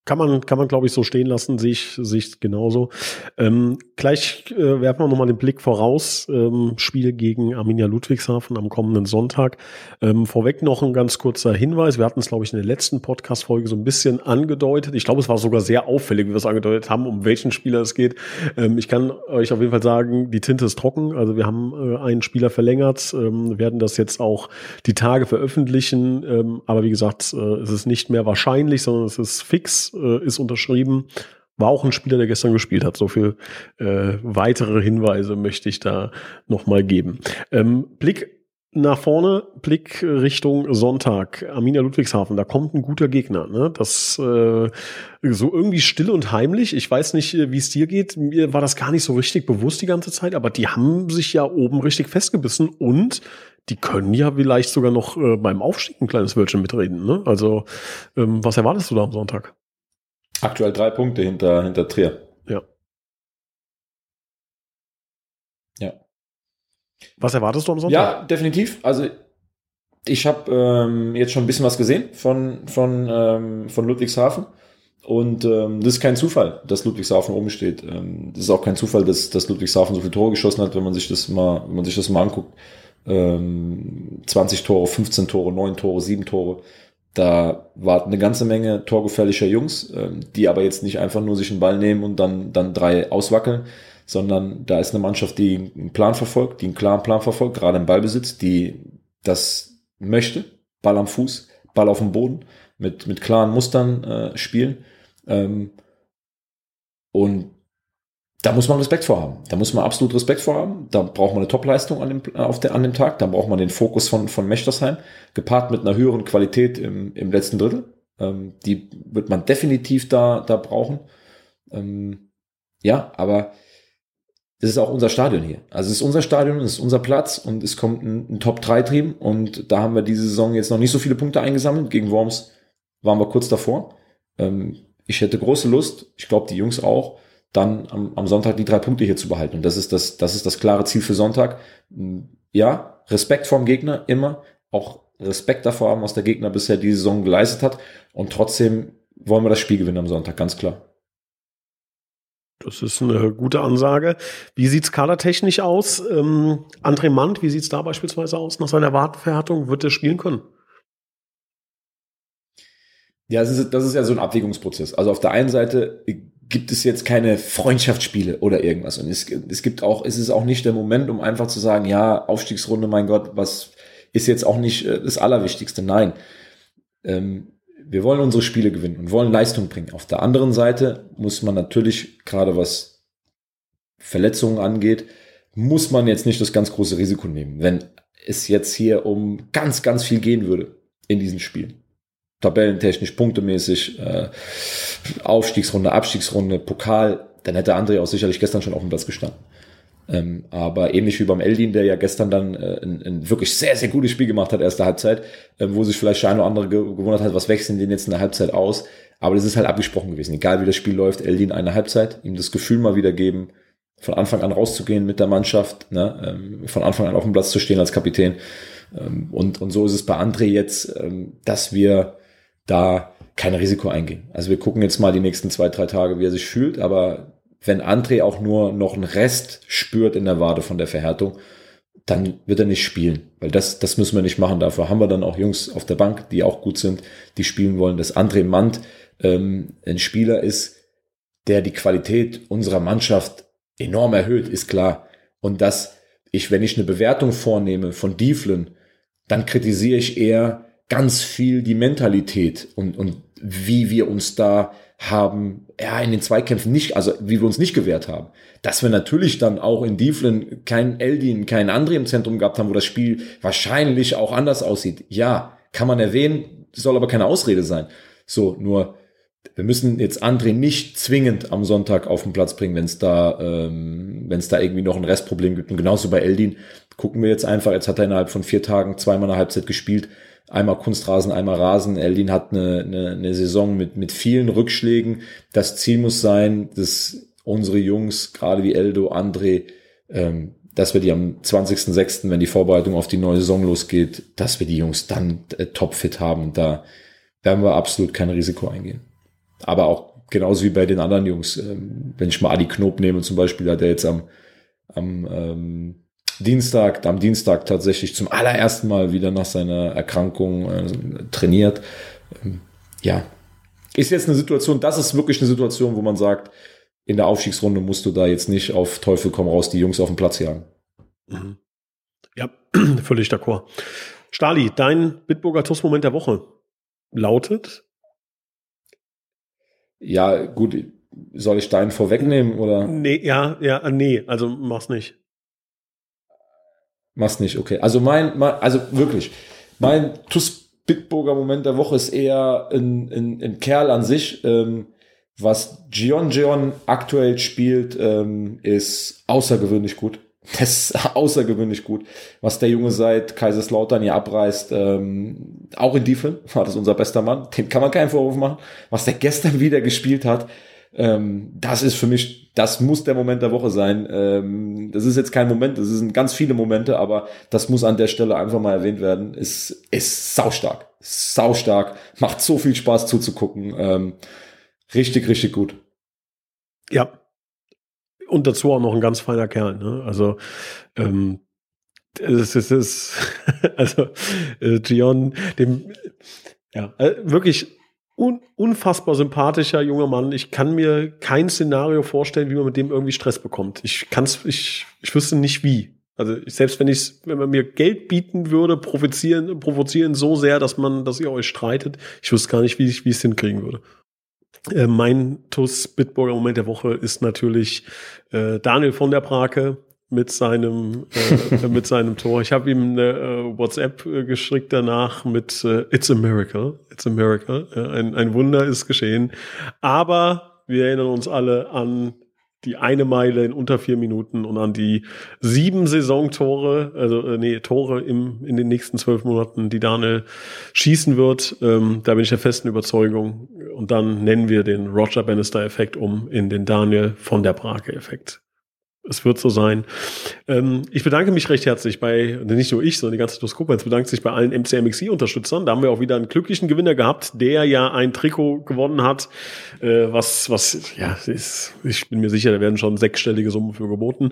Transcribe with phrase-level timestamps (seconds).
[0.05, 2.89] kann man, kann man glaube ich, so stehen lassen, sehe ich, sehe ich genauso.
[3.37, 6.27] Ähm, gleich äh, werfen wir nochmal den Blick voraus.
[6.29, 9.57] Ähm, Spiel gegen Arminia Ludwigshafen am kommenden Sonntag.
[10.01, 11.97] Ähm, vorweg noch ein ganz kurzer Hinweis.
[11.97, 14.93] Wir hatten es, glaube ich, in der letzten Podcast-Folge so ein bisschen angedeutet.
[14.93, 17.81] Ich glaube, es war sogar sehr auffällig, wie wir es angedeutet haben, um welchen Spieler
[17.81, 18.15] es geht.
[18.57, 21.15] Ähm, ich kann euch auf jeden Fall sagen, die Tinte ist trocken.
[21.15, 24.49] Also wir haben äh, einen Spieler verlängert, ähm, werden das jetzt auch
[24.85, 26.23] die Tage veröffentlichen.
[26.23, 30.23] Ähm, aber wie gesagt, äh, es ist nicht mehr wahrscheinlich, sondern es ist fix äh,
[30.25, 31.07] ist unterschrieben.
[31.57, 32.97] War auch ein Spieler, der gestern gespielt hat.
[32.97, 33.37] So viel
[33.77, 36.11] äh, weitere Hinweise möchte ich da
[36.47, 37.19] nochmal geben.
[37.51, 38.35] Ähm, Blick
[38.75, 43.47] nach vorne, Blick Richtung Sonntag, Arminia Ludwigshafen, da kommt ein guter Gegner.
[43.47, 43.71] Ne?
[43.73, 44.69] Das äh,
[45.21, 46.75] so irgendwie still und heimlich.
[46.75, 48.17] Ich weiß nicht, wie es dir geht.
[48.17, 51.31] Mir war das gar nicht so richtig bewusst die ganze Zeit, aber die haben sich
[51.31, 53.21] ja oben richtig festgebissen und
[53.69, 57.05] die können ja vielleicht sogar noch äh, beim Aufstieg ein kleines Wörtchen mitreden.
[57.05, 57.23] Ne?
[57.25, 57.63] Also,
[58.17, 59.55] ähm, was erwartest du da am Sonntag?
[60.45, 62.21] Aktuell drei Punkte hinter, hinter Trier.
[62.47, 62.61] Ja.
[65.79, 65.93] Ja.
[67.17, 67.93] Was erwartest du am Sonntag?
[67.93, 68.79] Ja, definitiv.
[68.83, 69.09] Also
[70.07, 74.45] ich habe ähm, jetzt schon ein bisschen was gesehen von, von, ähm, von Ludwigshafen.
[75.03, 77.83] Und ähm, das ist kein Zufall, dass Ludwigshafen oben steht.
[77.83, 80.83] Ähm, das ist auch kein Zufall, dass, dass Ludwigshafen so viele Tore geschossen hat, wenn
[80.83, 82.53] man sich das mal, wenn man sich das mal anguckt.
[83.07, 86.61] Ähm, 20 Tore, 15 Tore, 9 Tore, 7 Tore.
[87.15, 91.49] Da war eine ganze Menge torgefährlicher Jungs, ähm, die aber jetzt nicht einfach nur sich
[91.49, 93.65] einen Ball nehmen und dann, dann drei auswackeln,
[94.05, 97.77] sondern da ist eine Mannschaft, die einen Plan verfolgt, die einen klaren Plan verfolgt, gerade
[97.77, 98.81] im Ballbesitz, die
[99.23, 100.45] das möchte,
[100.81, 102.41] Ball am Fuß, Ball auf dem Boden,
[102.77, 104.83] mit, mit klaren Mustern äh, spielen.
[105.25, 105.71] Ähm,
[107.11, 107.54] und
[108.45, 109.39] da muss man Respekt vorhaben.
[109.49, 110.87] Da muss man absolut Respekt vorhaben.
[110.91, 113.17] Da braucht man eine Topleistung an dem, auf der, an dem Tag.
[113.17, 114.97] Da braucht man den Fokus von, von Mechtersheim,
[115.33, 117.95] gepaart mit einer höheren Qualität im, im letzten Drittel.
[118.19, 120.99] Ähm, die wird man definitiv da, da brauchen.
[121.71, 122.29] Ähm,
[122.83, 123.53] ja, aber
[124.59, 125.61] es ist auch unser Stadion hier.
[125.71, 129.13] Also es ist unser Stadion, es ist unser Platz und es kommt ein, ein Top-3-Team
[129.13, 131.89] und da haben wir diese Saison jetzt noch nicht so viele Punkte eingesammelt.
[131.89, 132.51] Gegen Worms
[133.01, 133.97] waren wir kurz davor.
[134.37, 137.17] Ähm, ich hätte große Lust, ich glaube die Jungs auch,
[137.53, 139.57] dann am, am Sonntag die drei Punkte hier zu behalten.
[139.57, 141.59] Und das ist das, das ist das klare Ziel für Sonntag.
[142.51, 147.23] Ja, Respekt vorm Gegner immer, auch Respekt davor haben, was der Gegner bisher die Saison
[147.23, 147.77] geleistet hat.
[148.13, 150.81] Und trotzdem wollen wir das Spiel gewinnen am Sonntag, ganz klar.
[152.59, 154.15] Das ist eine gute Ansage.
[154.55, 155.99] Wie sieht's kadertechnisch aus?
[155.99, 159.67] Ähm, André Mand, wie sieht's da beispielsweise aus nach seiner Wartenverhärtung?
[159.67, 160.41] Wird er spielen können?
[163.27, 164.93] Ja, das ist, das ist ja so ein Abwägungsprozess.
[164.93, 166.03] Also auf der einen Seite
[166.49, 168.97] gibt es jetzt keine Freundschaftsspiele oder irgendwas.
[168.97, 171.85] Und es, es gibt auch, es ist auch nicht der Moment, um einfach zu sagen,
[171.85, 173.71] ja, Aufstiegsrunde, mein Gott, was
[174.13, 175.81] ist jetzt auch nicht äh, das Allerwichtigste.
[175.81, 176.13] Nein.
[177.03, 177.51] Ähm,
[177.87, 179.93] wir wollen unsere Spiele gewinnen und wollen Leistung bringen.
[179.93, 183.03] Auf der anderen Seite muss man natürlich, gerade was
[183.97, 185.05] Verletzungen angeht,
[185.53, 187.61] muss man jetzt nicht das ganz große Risiko nehmen.
[187.61, 187.83] Wenn
[188.25, 190.75] es jetzt hier um ganz, ganz viel gehen würde
[191.07, 191.84] in diesen Spielen,
[192.45, 194.27] tabellentechnisch, punktemäßig, äh,
[195.23, 199.39] Aufstiegsrunde, Abstiegsrunde, Pokal, dann hätte André auch sicherlich gestern schon auf dem Platz gestanden.
[200.07, 203.75] Ähm, aber ähnlich wie beim Eldin, der ja gestern dann äh, ein, ein, wirklich sehr,
[203.75, 205.23] sehr gutes Spiel gemacht hat, erste Halbzeit,
[205.57, 208.19] äh, wo sich vielleicht eine oder andere gewundert hat, was wechseln den jetzt in der
[208.19, 208.85] Halbzeit aus.
[209.19, 210.35] Aber das ist halt abgesprochen gewesen.
[210.35, 213.49] Egal wie das Spiel läuft, Eldin eine Halbzeit, ihm das Gefühl mal wieder geben,
[213.99, 217.49] von Anfang an rauszugehen mit der Mannschaft, ne, ähm, von Anfang an auf dem Platz
[217.49, 218.35] zu stehen als Kapitän.
[218.95, 222.17] Ähm, und, und so ist es bei André jetzt, ähm, dass wir
[222.65, 224.29] da kein Risiko eingehen.
[224.33, 227.33] Also wir gucken jetzt mal die nächsten zwei, drei Tage, wie er sich fühlt, aber
[227.61, 231.37] wenn André auch nur noch einen Rest spürt in der Wade von der Verhärtung,
[232.05, 234.59] dann wird er nicht spielen, weil das, das müssen wir nicht machen.
[234.59, 237.01] Dafür haben wir dann auch Jungs auf der Bank, die auch gut sind,
[237.37, 237.97] die spielen wollen.
[237.97, 238.81] Dass André Mand
[239.19, 240.75] ähm, ein Spieler ist,
[241.47, 243.45] der die Qualität unserer Mannschaft
[243.79, 245.07] enorm erhöht, ist klar.
[245.39, 245.97] Und dass
[246.31, 248.71] ich, wenn ich eine Bewertung vornehme von Dieflen,
[249.27, 255.67] dann kritisiere ich eher ganz viel die Mentalität und, und wie wir uns da haben,
[255.79, 258.27] ja, in den Zweikämpfen nicht, also wie wir uns nicht gewehrt haben.
[258.61, 262.69] Dass wir natürlich dann auch in Dieflen keinen Eldin, keinen André im Zentrum gehabt haben,
[262.69, 265.05] wo das Spiel wahrscheinlich auch anders aussieht.
[265.09, 267.87] Ja, kann man erwähnen, soll aber keine Ausrede sein.
[268.25, 268.95] So, nur
[269.55, 273.39] wir müssen jetzt André nicht zwingend am Sonntag auf den Platz bringen, wenn es da,
[273.39, 275.71] ähm, wenn da irgendwie noch ein Restproblem gibt.
[275.71, 276.57] Und genauso bei Eldin
[276.97, 277.71] gucken wir jetzt einfach.
[277.71, 280.09] Jetzt hat er innerhalb von vier Tagen zweimal eine Halbzeit gespielt.
[280.49, 281.97] Einmal Kunstrasen, einmal Rasen.
[281.97, 285.21] Eldin hat eine, eine, eine Saison mit, mit vielen Rückschlägen.
[285.53, 289.63] Das Ziel muss sein, dass unsere Jungs, gerade wie Eldo, André,
[290.09, 294.59] ähm, dass wir die am 20.06., wenn die Vorbereitung auf die neue Saison losgeht, dass
[294.59, 296.53] wir die Jungs dann äh, topfit haben.
[296.53, 296.83] Da
[297.41, 299.01] werden wir absolut kein Risiko eingehen.
[299.65, 301.57] Aber auch genauso wie bei den anderen Jungs.
[301.57, 304.23] Ähm, wenn ich mal Adi Knob nehme zum Beispiel, hat er jetzt am,
[304.93, 305.95] am ähm,
[306.39, 310.85] Dienstag, am Dienstag tatsächlich zum allerersten Mal wieder nach seiner Erkrankung äh,
[311.31, 311.81] trainiert.
[312.43, 312.61] Ähm,
[313.01, 313.23] ja,
[313.95, 316.51] ist jetzt eine Situation, das ist wirklich eine Situation, wo man sagt,
[317.05, 320.09] in der Aufstiegsrunde musst du da jetzt nicht auf Teufel komm raus die Jungs auf
[320.09, 320.65] den Platz jagen.
[321.27, 321.57] Mhm.
[322.35, 322.49] Ja,
[323.03, 323.63] völlig d'accord.
[324.31, 326.43] Stali, dein Bitburger TUS-Moment der Woche
[327.11, 327.84] lautet
[330.05, 330.75] ja, gut,
[331.33, 332.87] soll ich deinen vorwegnehmen oder?
[332.87, 335.15] Nee, ja, ja, nee, also mach's nicht.
[337.13, 337.79] Mach's nicht, okay.
[337.79, 339.31] Also mein, mein also wirklich,
[339.79, 344.43] mein TUS Bitburger Moment der Woche ist eher ein, ein, ein Kerl an sich.
[344.43, 344.87] Ähm,
[345.37, 350.19] was Gion Gion aktuell spielt, ähm, ist außergewöhnlich gut.
[350.53, 352.05] Das ist außergewöhnlich gut,
[352.41, 354.71] was der Junge seit Kaiserslautern hier abreißt.
[354.71, 357.47] Ähm, auch in Diefen war das unser bester Mann.
[357.57, 358.57] Dem kann man keinen Vorwurf machen.
[358.89, 360.47] Was der gestern wieder gespielt hat,
[360.93, 364.07] ähm, das ist für mich, das muss der Moment der Woche sein.
[364.09, 367.97] Ähm, das ist jetzt kein Moment, das sind ganz viele Momente, aber das muss an
[367.97, 369.33] der Stelle einfach mal erwähnt werden.
[369.33, 370.87] Ist, ist saustark.
[371.01, 371.95] Saustark.
[372.19, 373.75] Macht so viel Spaß zuzugucken.
[373.77, 374.13] Ähm,
[374.93, 375.75] richtig, richtig gut.
[376.91, 377.11] Ja,
[378.27, 379.77] und dazu auch noch ein ganz feiner Kerl.
[379.77, 380.03] Ne?
[380.05, 380.37] Also
[380.95, 381.39] ähm,
[382.19, 383.13] es ist, es ist
[383.77, 384.07] also
[384.59, 385.93] äh, Gion, dem
[386.73, 387.77] ja äh, wirklich
[388.15, 390.31] un, unfassbar sympathischer junger Mann.
[390.31, 393.81] Ich kann mir kein Szenario vorstellen, wie man mit dem irgendwie Stress bekommt.
[393.83, 395.95] Ich kann's, ich, ich wüsste nicht wie.
[396.17, 400.59] Also ich, selbst wenn ich, wenn man mir Geld bieten würde, provozieren, provozieren so sehr,
[400.59, 403.21] dass man, dass ihr euch streitet, ich wüsste gar nicht, wie ich, wie ich es
[403.21, 403.81] hinkriegen würde.
[404.71, 407.83] Äh, mein TUS Bitburger Moment der Woche ist natürlich
[408.31, 409.77] äh, Daniel von der Prake
[410.09, 411.07] mit seinem
[411.51, 412.41] äh, mit seinem Tor.
[412.41, 417.05] Ich habe ihm eine äh, WhatsApp äh, geschickt danach mit äh, It's a miracle, it's
[417.07, 417.67] a miracle.
[417.75, 419.31] ein, ein Wunder ist geschehen.
[419.81, 422.13] Aber wir erinnern uns alle an
[422.65, 425.05] die eine Meile in unter vier Minuten und an die
[425.39, 430.23] sieben Saisontore, also äh, nee, Tore im, in den nächsten zwölf Monaten, die Daniel
[430.73, 431.57] schießen wird.
[431.61, 433.47] Ähm, da bin ich der festen Überzeugung.
[433.75, 438.41] Und dann nennen wir den Roger Bannister-Effekt um in den Daniel von der Brake-Effekt
[439.09, 439.85] es wird so sein.
[440.47, 444.07] Ähm, ich bedanke mich recht herzlich bei, nicht nur ich, sondern die ganze Toskopens bedankt
[444.07, 445.65] sich bei allen MCMXI-Unterstützern.
[445.65, 449.29] Da haben wir auch wieder einen glücklichen Gewinner gehabt, der ja ein Trikot gewonnen hat,
[449.81, 453.87] äh, was, was, ja, ist, ich bin mir sicher, da werden schon sechsstellige Summen für
[453.87, 454.31] geboten.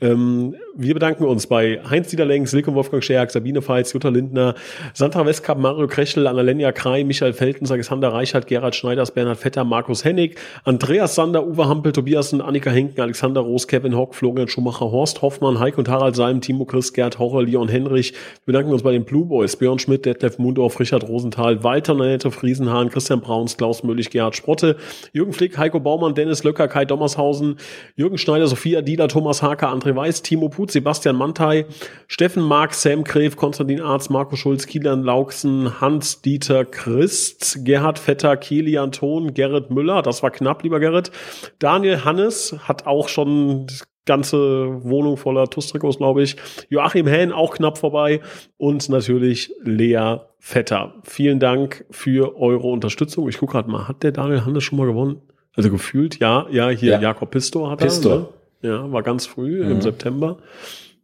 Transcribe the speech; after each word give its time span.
Ähm, 0.00 0.54
wir 0.74 0.94
bedanken 0.94 1.24
uns 1.24 1.46
bei 1.46 1.80
Heinz 1.88 2.08
Dieterlenk, 2.08 2.48
Silke 2.48 2.74
Wolfgang 2.74 3.02
Scherk, 3.04 3.30
Sabine 3.30 3.62
Feitz, 3.62 3.92
Jutta 3.92 4.08
Lindner, 4.08 4.54
Sandra 4.94 5.26
Westkamp, 5.26 5.60
Mario 5.60 5.86
Krechel, 5.86 6.26
Annalenia 6.26 6.72
Krei, 6.72 7.04
Michael 7.04 7.32
Feltens, 7.32 7.70
Alexander 7.70 8.08
Reichert, 8.08 8.46
Gerhard 8.46 8.74
Schneiders, 8.74 9.12
Bernhard 9.12 9.38
Vetter, 9.38 9.64
Markus 9.64 10.04
Hennig, 10.04 10.38
Andreas 10.64 11.14
Sander, 11.14 11.46
Uwe 11.46 11.68
Hampel, 11.68 11.92
Tobiasen, 11.92 12.40
Annika 12.40 12.70
Henken, 12.70 13.00
Alexander 13.00 13.42
Roos, 13.42 13.68
Kevin 13.68 13.96
Hock, 13.96 14.13
Florian 14.14 14.48
Schumacher, 14.48 14.90
Horst 14.90 15.22
Hoffmann, 15.22 15.58
Heiko 15.58 15.80
und 15.80 15.88
Harald 15.88 16.16
Seim, 16.16 16.40
Timo 16.40 16.64
Chris, 16.64 16.92
Gerd 16.92 17.18
Horre, 17.18 17.42
Leon 17.42 17.68
Henrich. 17.68 18.12
Wir 18.12 18.52
bedanken 18.52 18.72
uns 18.72 18.82
bei 18.82 18.92
den 18.92 19.04
Blue 19.04 19.26
Boys, 19.26 19.56
Björn 19.56 19.78
Schmidt, 19.78 20.06
Detlef 20.06 20.38
Mundorf, 20.38 20.78
Richard 20.80 21.08
Rosenthal, 21.08 21.62
Walter 21.62 21.94
Nanette, 21.94 22.30
Friesenhahn, 22.30 22.90
Christian 22.90 23.20
Brauns, 23.20 23.56
Klaus 23.56 23.82
Möllig, 23.82 24.10
Gerhard 24.10 24.36
Sprotte, 24.36 24.76
Jürgen 25.12 25.32
Flick, 25.32 25.58
Heiko 25.58 25.80
Baumann, 25.80 26.14
Dennis 26.14 26.44
Löcker, 26.44 26.68
Kai 26.68 26.84
Dommershausen, 26.84 27.56
Jürgen 27.96 28.18
Schneider, 28.18 28.46
Sophia 28.46 28.82
Dieler, 28.82 29.08
Thomas 29.08 29.42
Haker, 29.42 29.68
André 29.68 29.94
Weiß, 29.94 30.22
Timo 30.22 30.48
Put, 30.48 30.70
Sebastian 30.70 31.16
Mantei, 31.16 31.66
Steffen 32.06 32.42
Mark, 32.42 32.74
Sam 32.74 33.04
Gref, 33.04 33.36
Konstantin 33.36 33.80
Arz, 33.80 34.10
Marco 34.10 34.36
Schulz, 34.36 34.66
Kilian 34.66 35.02
Lauksen, 35.02 35.80
Hans-Dieter 35.80 36.64
Christ, 36.64 37.58
Gerhard 37.64 37.98
Vetter, 37.98 38.36
Kilian 38.36 38.92
Thon, 38.92 39.34
Gerrit 39.34 39.70
Müller, 39.70 40.02
das 40.02 40.22
war 40.22 40.30
knapp, 40.30 40.62
lieber 40.62 40.80
Gerrit. 40.80 41.10
Daniel 41.58 42.04
Hannes 42.04 42.56
hat 42.66 42.86
auch 42.86 43.08
schon 43.08 43.66
ganze 44.06 44.82
Wohnung 44.84 45.16
voller 45.16 45.48
Tustrikos, 45.48 45.98
glaube 45.98 46.22
ich. 46.22 46.36
Joachim 46.68 47.06
Hähn 47.06 47.32
auch 47.32 47.54
knapp 47.54 47.78
vorbei 47.78 48.20
und 48.56 48.88
natürlich 48.88 49.52
Lea 49.62 50.16
Vetter. 50.38 50.94
Vielen 51.04 51.40
Dank 51.40 51.86
für 51.90 52.36
eure 52.38 52.68
Unterstützung. 52.68 53.28
Ich 53.28 53.38
gucke 53.38 53.52
gerade 53.52 53.70
mal, 53.70 53.88
hat 53.88 54.02
der 54.02 54.12
Daniel 54.12 54.44
Hannes 54.44 54.62
schon 54.64 54.78
mal 54.78 54.86
gewonnen? 54.86 55.22
Also 55.54 55.70
gefühlt, 55.70 56.18
ja, 56.18 56.46
ja, 56.50 56.68
hier 56.68 56.92
ja. 56.92 57.00
Jakob 57.00 57.30
Pistor 57.30 57.70
hat 57.70 57.78
Pistor. 57.78 58.28
er. 58.62 58.68
Ne? 58.68 58.76
Ja, 58.76 58.92
war 58.92 59.02
ganz 59.02 59.26
früh 59.26 59.64
mhm. 59.64 59.72
im 59.72 59.80
September. 59.80 60.38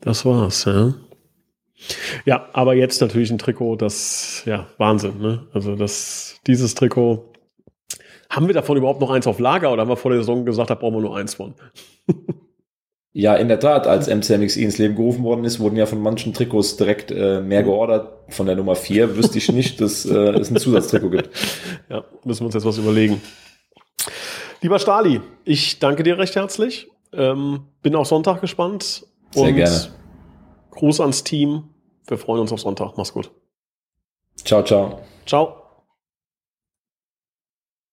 Das 0.00 0.24
war's, 0.24 0.64
ja. 0.64 0.94
Ja, 2.26 2.48
aber 2.52 2.74
jetzt 2.74 3.00
natürlich 3.00 3.30
ein 3.30 3.38
Trikot, 3.38 3.76
das, 3.76 4.42
ja, 4.44 4.66
Wahnsinn, 4.76 5.18
ne? 5.20 5.46
Also 5.54 5.76
das, 5.76 6.40
dieses 6.46 6.74
Trikot, 6.74 7.32
Haben 8.28 8.46
wir 8.46 8.54
davon 8.54 8.76
überhaupt 8.76 9.00
noch 9.00 9.10
eins 9.10 9.26
auf 9.26 9.38
Lager 9.38 9.72
oder 9.72 9.82
haben 9.82 9.88
wir 9.88 9.96
vor 9.96 10.10
der 10.10 10.20
Saison 10.20 10.44
gesagt, 10.44 10.70
da 10.70 10.74
brauchen 10.74 10.94
wir 10.94 11.00
nur 11.00 11.16
eins 11.16 11.34
von? 11.34 11.54
Ja, 13.12 13.34
in 13.34 13.48
der 13.48 13.58
Tat, 13.58 13.88
als 13.88 14.06
MCMXI 14.06 14.62
ins 14.62 14.78
Leben 14.78 14.94
gerufen 14.94 15.24
worden 15.24 15.44
ist, 15.44 15.58
wurden 15.58 15.76
ja 15.76 15.86
von 15.86 16.00
manchen 16.00 16.32
Trikots 16.32 16.76
direkt 16.76 17.10
äh, 17.10 17.40
mehr 17.40 17.64
geordert. 17.64 18.12
Von 18.28 18.46
der 18.46 18.54
Nummer 18.54 18.76
4 18.76 19.16
wüsste 19.16 19.38
ich 19.38 19.50
nicht, 19.50 19.80
dass 19.80 20.04
äh, 20.06 20.14
es 20.14 20.50
ein 20.50 20.56
Zusatztrikot 20.56 21.10
gibt. 21.10 21.30
Ja, 21.88 22.04
müssen 22.24 22.42
wir 22.42 22.46
uns 22.46 22.54
jetzt 22.54 22.64
was 22.64 22.78
überlegen. 22.78 23.20
Lieber 24.60 24.78
Stali, 24.78 25.20
ich 25.44 25.80
danke 25.80 26.04
dir 26.04 26.18
recht 26.18 26.36
herzlich. 26.36 26.88
Ähm, 27.12 27.62
bin 27.82 27.96
auf 27.96 28.06
Sonntag 28.06 28.40
gespannt. 28.40 29.04
Sehr 29.32 29.52
gerne. 29.52 29.88
Gruß 30.70 31.00
ans 31.00 31.24
Team. 31.24 31.64
Wir 32.06 32.18
freuen 32.18 32.40
uns 32.40 32.52
auf 32.52 32.60
Sonntag. 32.60 32.92
Mach's 32.96 33.12
gut. 33.12 33.30
Ciao, 34.44 34.62
ciao. 34.62 35.00
Ciao. 35.26 35.59